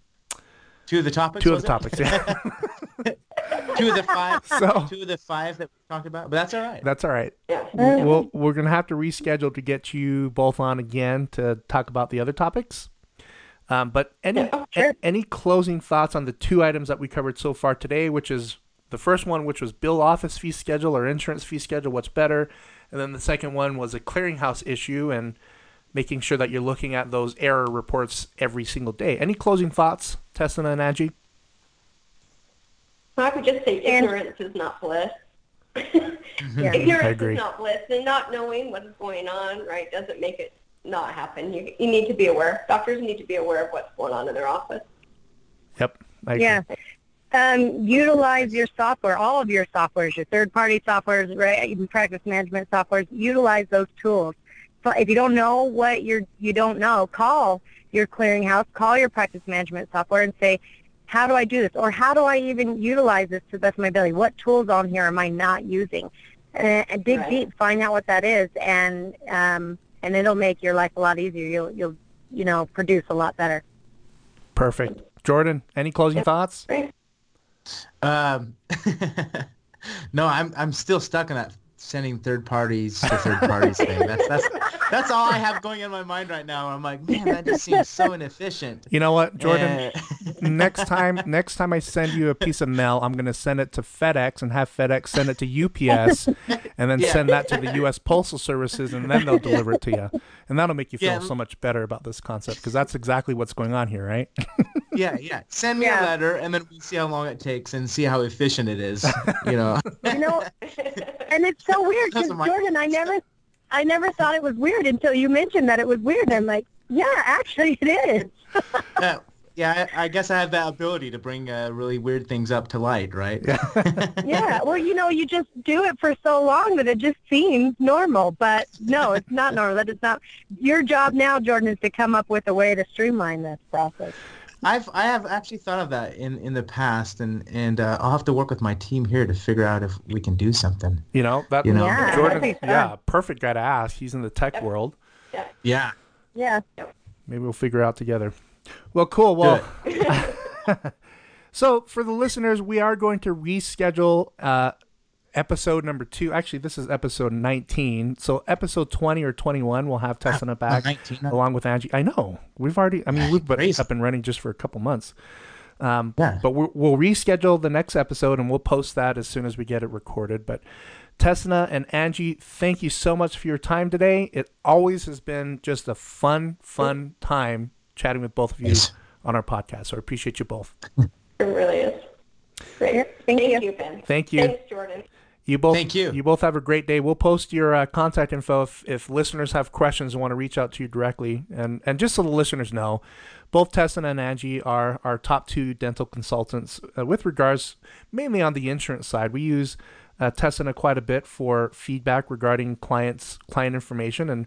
Two 0.87 1.01
of 1.01 1.05
the 1.05 1.11
topics. 1.11 1.43
two 1.43 1.53
of 1.55 1.61
the 1.63 1.67
it? 1.67 1.69
topics. 1.69 1.99
Yeah, 2.01 2.19
Two 3.77 3.91
of 3.91 3.95
the 3.97 4.03
five. 4.05 4.41
So- 4.47 4.87
two 4.89 5.03
of 5.03 5.09
the 5.09 5.19
five 5.19 5.59
that 5.59 5.69
we 5.75 5.95
talked 5.95 6.07
about. 6.07 6.31
But 6.31 6.37
that's 6.37 6.55
all 6.55 6.63
right. 6.63 6.83
that's 6.85 7.05
all 7.05 7.11
right. 7.11 7.33
yeah. 7.49 7.65
We'll 7.75 8.31
we're 8.33 8.53
gonna 8.53 8.71
have 8.71 8.87
to 8.89 8.95
reschedule 8.95 9.53
to 9.55 9.61
get 9.61 9.93
you 9.93 10.31
both 10.31 10.61
on 10.61 10.79
again 10.79 11.29
to 11.33 11.57
talk 11.69 11.91
about 11.91 12.11
the 12.11 12.21
other 12.21 12.33
topics. 12.33 12.91
Um, 13.71 13.91
but 13.91 14.13
any 14.25 14.49
sure. 14.71 14.91
a- 14.91 14.95
any 15.03 15.23
closing 15.23 15.81
thoughts 15.81 16.15
on 16.15 16.25
the 16.25 16.33
two 16.33 16.63
items 16.65 16.89
that 16.89 16.99
we 16.99 17.07
covered 17.09 17.39
so 17.39 17.53
far 17.53 17.75
today, 17.75 18.09
which 18.09 18.31
is 18.31 18.57
the 18.91 18.99
first 18.99 19.27
one, 19.27 19.45
which 19.45 19.61
was 19.61 19.73
bill 19.73 20.01
office 20.01 20.39
fee 20.39 20.53
schedule 20.53 20.97
or 20.97 21.07
insurance 21.07 21.45
fee 21.45 21.59
schedule, 21.59 21.93
what's 21.93 22.09
better, 22.09 22.49
and 22.91 22.99
then 23.01 23.13
the 23.13 23.21
second 23.21 23.53
one 23.53 23.77
was 23.77 23.93
a 23.93 24.01
clearinghouse 24.01 24.67
issue 24.67 25.11
and 25.13 25.35
making 25.93 26.21
sure 26.21 26.39
that 26.39 26.49
you're 26.51 26.63
looking 26.63 26.95
at 26.95 27.11
those 27.11 27.35
error 27.39 27.67
reports 27.67 28.29
every 28.39 28.65
single 28.65 28.93
day. 28.93 29.19
Any 29.19 29.35
closing 29.35 29.71
thoughts, 29.71 30.17
Tessina 30.35 30.73
and 30.73 30.81
Angie? 30.81 31.13
I 33.19 33.31
could 33.31 33.45
just 33.45 33.65
say 33.65 33.83
And- 33.83 34.05
ignorance 34.07 34.37
is 34.41 34.55
not 34.55 34.81
bliss. 34.81 35.11
Yeah. 36.57 36.73
Ignorance 36.73 37.05
I 37.05 37.09
agree. 37.09 37.33
is 37.35 37.39
not 37.39 37.59
bliss, 37.59 37.81
and 37.91 38.05
not 38.05 38.31
knowing 38.31 38.71
what 38.71 38.85
is 38.87 38.95
going 39.01 39.27
on, 39.29 39.67
right, 39.67 39.91
doesn't 39.91 40.21
make 40.21 40.39
it 40.39 40.53
not 40.89 41.13
happen. 41.13 41.53
You, 41.53 41.73
you 41.79 41.87
need 41.87 42.07
to 42.09 42.15
be 42.15 42.27
aware. 42.27 42.65
Doctors 42.69 43.01
need 43.01 43.19
to 43.19 43.25
be 43.25 43.37
aware 43.37 43.65
of 43.65 43.71
what's 43.71 43.95
going 43.97 44.13
on 44.13 44.29
in 44.29 44.35
their 44.35 44.49
office. 44.49 44.83
Yep. 45.79 45.99
I 46.27 46.33
agree. 46.33 46.45
Yeah. 46.45 46.63
Um, 47.33 47.87
utilize 47.87 48.55
your 48.55 48.67
software, 48.77 49.19
all 49.19 49.41
of 49.41 49.51
your 49.51 49.67
softwares, 49.67 50.17
your 50.17 50.25
third-party 50.27 50.81
softwares, 50.81 51.37
right, 51.39 51.69
even 51.69 51.87
practice 51.87 52.21
management 52.25 52.71
softwares. 52.71 53.07
Utilize 53.11 53.67
those 53.69 53.87
tools. 54.01 54.35
So 54.83 54.91
if 54.91 55.09
you 55.09 55.15
don't 55.15 55.35
know 55.35 55.65
what 55.65 56.05
you're, 56.05 56.23
you 56.41 56.53
don't 56.53 56.79
know, 56.79 57.07
call 57.07 57.61
your 57.93 58.07
clearinghouse, 58.07 58.65
call 58.73 58.97
your 58.97 59.11
practice 59.11 59.43
management 59.47 59.91
software, 59.93 60.23
and 60.23 60.33
say, 60.41 60.59
how 61.05 61.27
do 61.27 61.35
I 61.35 61.45
do 61.45 61.61
this, 61.61 61.71
or 61.75 61.91
how 61.91 62.15
do 62.15 62.25
I 62.25 62.39
even 62.39 62.81
utilize 62.83 63.29
this 63.29 63.43
to 63.51 63.53
the 63.53 63.59
best 63.59 63.75
of 63.75 63.83
my 63.83 63.89
ability? 63.89 64.13
What 64.13 64.37
tools 64.39 64.69
on 64.69 64.89
here 64.89 65.05
am 65.05 65.19
I 65.19 65.29
not 65.29 65.65
using? 65.65 66.11
And, 66.55 66.87
and 66.89 67.05
dig 67.05 67.19
Right. 67.21 67.31
deep, 67.31 67.55
find 67.59 67.83
out 67.83 67.93
what 67.93 68.07
that 68.07 68.25
is, 68.25 68.49
and 68.61 69.15
um, 69.29 69.79
and 70.03 70.17
it'll 70.17 70.35
make 70.35 70.63
your 70.63 70.75
life 70.75 70.93
a 70.97 71.01
lot 71.01 71.19
easier. 71.19 71.47
You'll 71.47 71.71
you'll 71.73 71.97
you 72.31 72.45
know 72.45 72.67
produce 72.67 73.05
a 73.11 73.15
lot 73.15 73.37
better. 73.37 73.63
Perfect. 74.55 75.03
Jordan, 75.25 75.63
any 75.77 75.93
closing 75.93 76.23
thoughts? 76.23 76.67
Um, 78.03 78.57
no, 80.13 80.27
I'm 80.27 80.53
I'm 80.57 80.73
still 80.73 81.01
stuck 81.01 81.31
in 81.31 81.37
that 81.37 81.55
sending 81.77 82.19
third 82.19 82.45
parties 82.45 83.01
to 83.01 83.09
third 83.19 83.41
parties 83.41 83.77
thing. 83.77 84.07
That's 84.07 84.29
that's 84.29 84.49
that's 84.91 85.11
all 85.11 85.31
I 85.31 85.39
have 85.39 85.63
going 85.63 85.81
in 85.81 85.91
my 85.91 86.03
mind 86.05 86.31
right 86.31 86.47
now. 86.47 86.69
I'm 86.69 86.83
like, 86.83 87.07
man, 87.09 87.27
that 87.27 87.45
just 87.47 87.63
seems 87.65 87.89
so 87.89 88.13
inefficient. 88.13 88.87
You 88.91 89.01
know 89.01 89.13
what, 89.13 89.37
Jordan? 89.39 89.71
Eh, 89.71 89.91
next 90.41 90.87
time 90.87 91.21
next 91.27 91.57
time 91.57 91.73
I 91.73 91.79
send 91.79 92.13
you 92.15 92.29
a 92.31 92.35
piece 92.35 92.61
of 92.61 92.69
mail, 92.69 93.01
I'm 93.03 93.13
gonna 93.13 93.35
send 93.35 93.61
it 93.61 93.73
to 93.73 93.83
FedEx 93.83 94.43
and 94.43 94.53
have 94.53 94.71
FedEx 94.75 95.09
send 95.09 95.29
it 95.31 95.39
to 95.39 95.47
UPS 95.47 96.29
and 96.79 96.91
then 96.91 97.01
Yeah. 97.01 97.13
send 97.13 97.29
that 97.31 97.49
to 97.49 97.57
the 97.57 97.69
US 97.83 97.99
Postal 97.99 98.39
Services 98.39 98.93
and 98.93 99.11
then 99.11 99.25
they'll 99.25 99.39
deliver 99.39 99.73
it 99.73 99.81
to 99.83 99.91
you. 99.91 100.11
And 100.49 100.59
that'll 100.59 100.75
make 100.77 100.93
you 100.93 100.99
feel 100.99 101.13
Yeah. 101.13 101.19
so 101.21 101.35
much 101.35 101.61
better 101.61 101.83
about 101.83 102.05
this 102.05 102.21
concept 102.21 102.57
because 102.59 102.73
that's 102.73 102.95
exactly 102.95 103.35
what's 103.35 103.53
going 103.53 103.75
on 103.75 103.89
here, 103.89 104.07
right? 104.07 104.29
yeah, 104.95 105.17
yeah. 105.19 105.43
Send 105.49 105.79
me 105.81 105.87
Yeah. 105.87 106.03
a 106.03 106.07
letter, 106.07 106.37
and 106.37 106.55
then 106.55 106.67
we 106.71 106.81
see 106.81 106.97
how 106.97 107.07
long 107.07 107.27
it 107.27 107.39
takes 107.41 107.75
and 107.75 107.89
see 107.89 108.05
how 108.05 108.23
efficient 108.23 108.69
it 108.69 108.81
is. 108.81 109.05
You 109.47 109.53
know. 109.53 109.81
You 110.05 110.19
know, 110.19 110.43
and 110.63 111.45
it's 111.45 111.65
so 111.67 111.87
weird 111.87 112.11
because 112.13 112.29
Jordan, 112.29 112.77
I 112.77 112.87
never, 112.87 113.19
I 113.71 113.85
never 113.85 114.13
thought 114.13 114.35
it 114.35 114.43
was 114.43 114.55
weird 114.55 114.87
until 114.87 115.13
you 115.13 115.29
mentioned 115.29 115.69
that 115.69 115.79
it 115.79 115.87
was 115.87 115.99
weird. 115.99 116.25
And 116.25 116.35
I'm 116.35 116.47
like, 116.47 116.67
yeah, 116.89 117.05
actually 117.17 117.79
it 117.81 117.89
is. 117.89 118.63
Uh, 118.97 119.19
yeah, 119.55 119.89
I, 119.95 120.05
I 120.05 120.09
guess 120.09 120.31
I 120.31 120.39
have 120.39 120.53
that 120.53 120.69
ability 120.69 121.11
to 121.11 121.19
bring 121.19 121.51
uh, 121.51 121.71
really 121.71 121.99
weird 121.99 122.27
things 122.29 122.51
up 122.51 122.69
to 122.69 122.79
light, 122.79 123.13
right? 123.13 123.43
yeah. 124.25 124.61
Well, 124.63 124.79
you 124.79 124.95
know, 124.95 125.09
you 125.09 125.27
just 125.27 125.49
do 125.65 125.85
it 125.85 125.99
for 125.99 126.17
so 126.23 126.43
long 126.45 126.77
that 126.77 126.87
it 126.87 126.99
just 126.99 127.19
seems 127.29 127.75
normal, 127.79 128.33
but 128.33 128.69
no, 128.81 129.13
it's 129.13 129.31
not 129.31 129.55
normal. 129.55 129.75
That 129.75 129.89
is 129.89 130.01
not 130.01 130.23
your 130.61 130.83
job 130.83 131.13
now, 131.13 131.41
Jordan, 131.41 131.69
is 131.69 131.79
to 131.81 131.91
come 131.91 132.15
up 132.15 132.29
with 132.29 132.47
a 132.49 132.55
way 132.55 132.75
to 132.75 132.85
streamline 132.93 133.43
this 133.43 133.59
process. 133.71 134.15
I've 134.63 134.89
I 134.93 135.03
have 135.03 135.25
actually 135.27 135.59
thought 135.59 135.79
of 135.79 135.91
that 135.91 136.17
in, 136.17 136.39
in 136.39 136.53
the 136.55 136.63
past, 136.63 137.21
and 137.21 137.49
and 137.53 137.81
uh, 137.81 137.99
I'll 138.01 138.11
have 138.11 138.25
to 138.25 138.33
work 138.33 138.51
with 138.51 138.61
my 138.61 138.75
team 138.75 139.05
here 139.05 139.27
to 139.27 139.35
figure 139.35 139.65
out 139.65 139.83
if 139.83 139.93
we 140.09 140.21
can 140.21 140.35
do 140.35 140.53
something. 140.53 141.03
You 141.13 141.23
know, 141.23 141.45
that 141.51 141.65
You 141.65 141.75
know. 141.75 141.87
Yeah, 141.87 142.15
Jordan 142.15 142.41
that'd 142.41 142.55
be 142.55 142.59
fun. 142.59 142.71
yeah, 142.71 142.97
perfect 143.07 143.41
guy 143.41 143.53
to 143.53 143.61
ask. 143.61 143.97
He's 143.97 144.15
in 144.15 144.23
the 144.23 144.31
tech 144.31 144.61
world. 144.63 144.97
Yeah. 145.63 145.93
Yeah. 146.35 146.61
Maybe 147.27 147.43
we'll 147.43 147.53
figure 147.53 147.83
it 147.83 147.85
out 147.85 147.97
together. 147.97 148.33
Well, 148.95 149.07
cool. 149.07 149.37
Well, 149.37 149.63
so 151.53 151.83
for 151.83 152.03
the 152.03 152.13
listeners, 152.13 152.63
we 152.63 152.81
are 152.81 152.97
going 152.97 153.19
to 153.21 153.35
reschedule 153.35 154.33
uh, 154.39 154.73
episode 155.39 155.85
number 155.85 156.05
two. 156.05 156.33
Actually, 156.33 156.59
this 156.59 156.77
is 156.77 156.91
episode 156.91 157.33
19. 157.33 158.17
So 158.19 158.43
episode 158.47 158.91
20 158.91 159.23
or 159.23 159.33
21, 159.33 159.89
we'll 159.89 159.99
have 159.99 160.19
Tessina 160.19 160.59
back 160.59 160.85
19. 160.85 161.25
along 161.27 161.53
with 161.55 161.65
Angie. 161.65 161.91
I 161.93 162.03
know 162.03 162.39
we've 162.59 162.77
already. 162.77 163.03
I 163.07 163.11
mean, 163.13 163.31
we've 163.33 163.45
been 163.47 163.57
Crazy. 163.57 163.81
up 163.81 163.91
and 163.91 164.03
running 164.03 164.23
just 164.23 164.41
for 164.41 164.51
a 164.51 164.55
couple 164.55 164.81
months. 164.81 165.15
Um, 165.81 166.15
Yeah. 166.19 166.39
But 166.43 166.51
we'll, 166.51 166.71
we'll 166.75 166.97
reschedule 166.97 167.63
the 167.63 167.71
next 167.71 167.95
episode 167.97 168.39
and 168.41 168.51
we'll 168.51 168.59
post 168.59 168.95
that 168.97 169.17
as 169.17 169.29
soon 169.29 169.47
as 169.47 169.57
we 169.57 169.65
get 169.65 169.83
it 169.83 169.91
recorded. 169.91 170.45
But 170.45 170.61
Tessina 171.19 171.69
and 171.71 171.87
Angie, 171.95 172.35
thank 172.35 172.83
you 172.83 172.91
so 172.91 173.17
much 173.17 173.39
for 173.39 173.47
your 173.49 173.59
time 173.59 173.89
today. 173.91 174.31
It 174.33 174.51
always 174.65 175.07
has 175.07 175.21
been 175.21 175.61
just 175.63 175.87
a 175.89 175.95
fun, 175.95 176.57
fun 176.63 177.15
time 177.21 177.71
chatting 177.97 178.23
with 178.23 178.35
both 178.35 178.53
of 178.53 178.61
you 178.61 178.69
Yes. 178.69 178.93
on 179.25 179.35
our 179.37 179.43
podcast. 179.43 179.87
So 179.87 179.97
I 179.97 180.01
appreciate 180.01 180.39
you 180.39 180.45
both. 180.45 180.75
It 180.99 181.45
really 181.45 181.77
is. 181.79 182.03
Great. 182.79 183.07
Thank 183.25 183.41
you. 183.41 183.61
you, 183.61 183.73
Ben. 183.73 184.03
Thank 184.05 184.33
you. 184.33 184.41
Thanks, 184.43 184.69
Jordan. 184.69 185.05
You 185.49 185.57
both. 185.57 185.77
Thank 185.77 185.95
you. 185.95 186.13
You 186.13 186.23
both 186.23 186.43
have 186.43 186.57
a 186.57 186.61
great 186.61 186.87
day. 186.87 187.01
We'll 187.01 187.15
post 187.15 187.55
your 187.55 187.75
uh, 187.75 187.87
contact 187.87 188.35
info 188.35 188.65
if, 188.65 188.85
if 188.87 189.09
listeners 189.09 189.53
have 189.53 189.73
questions 189.73 190.13
and 190.13 190.21
want 190.21 190.31
to 190.31 190.35
reach 190.35 190.59
out 190.59 190.73
to 190.73 190.83
you 190.83 190.89
directly. 190.89 191.45
And 191.51 191.81
and 191.87 191.99
just 191.99 192.15
so 192.15 192.23
the 192.23 192.29
listeners 192.29 192.71
know, 192.71 193.01
both 193.51 193.73
Tessin 193.73 194.05
and 194.05 194.21
Angie 194.21 194.61
are 194.61 195.01
our 195.05 195.17
top 195.17 195.47
two 195.47 195.73
dental 195.73 196.05
consultants 196.05 196.83
uh, 196.99 197.07
with 197.07 197.25
regards 197.25 197.77
mainly 198.13 198.43
on 198.43 198.53
the 198.53 198.69
insurance 198.69 199.09
side. 199.09 199.33
We 199.33 199.41
use 199.41 199.79
uh, 200.21 200.31
Tessina 200.31 200.75
quite 200.75 200.99
a 200.99 201.01
bit 201.01 201.27
for 201.27 201.71
feedback 201.73 202.31
regarding 202.31 202.77
clients 202.77 203.39
client 203.51 203.75
information 203.75 204.29
and. 204.29 204.47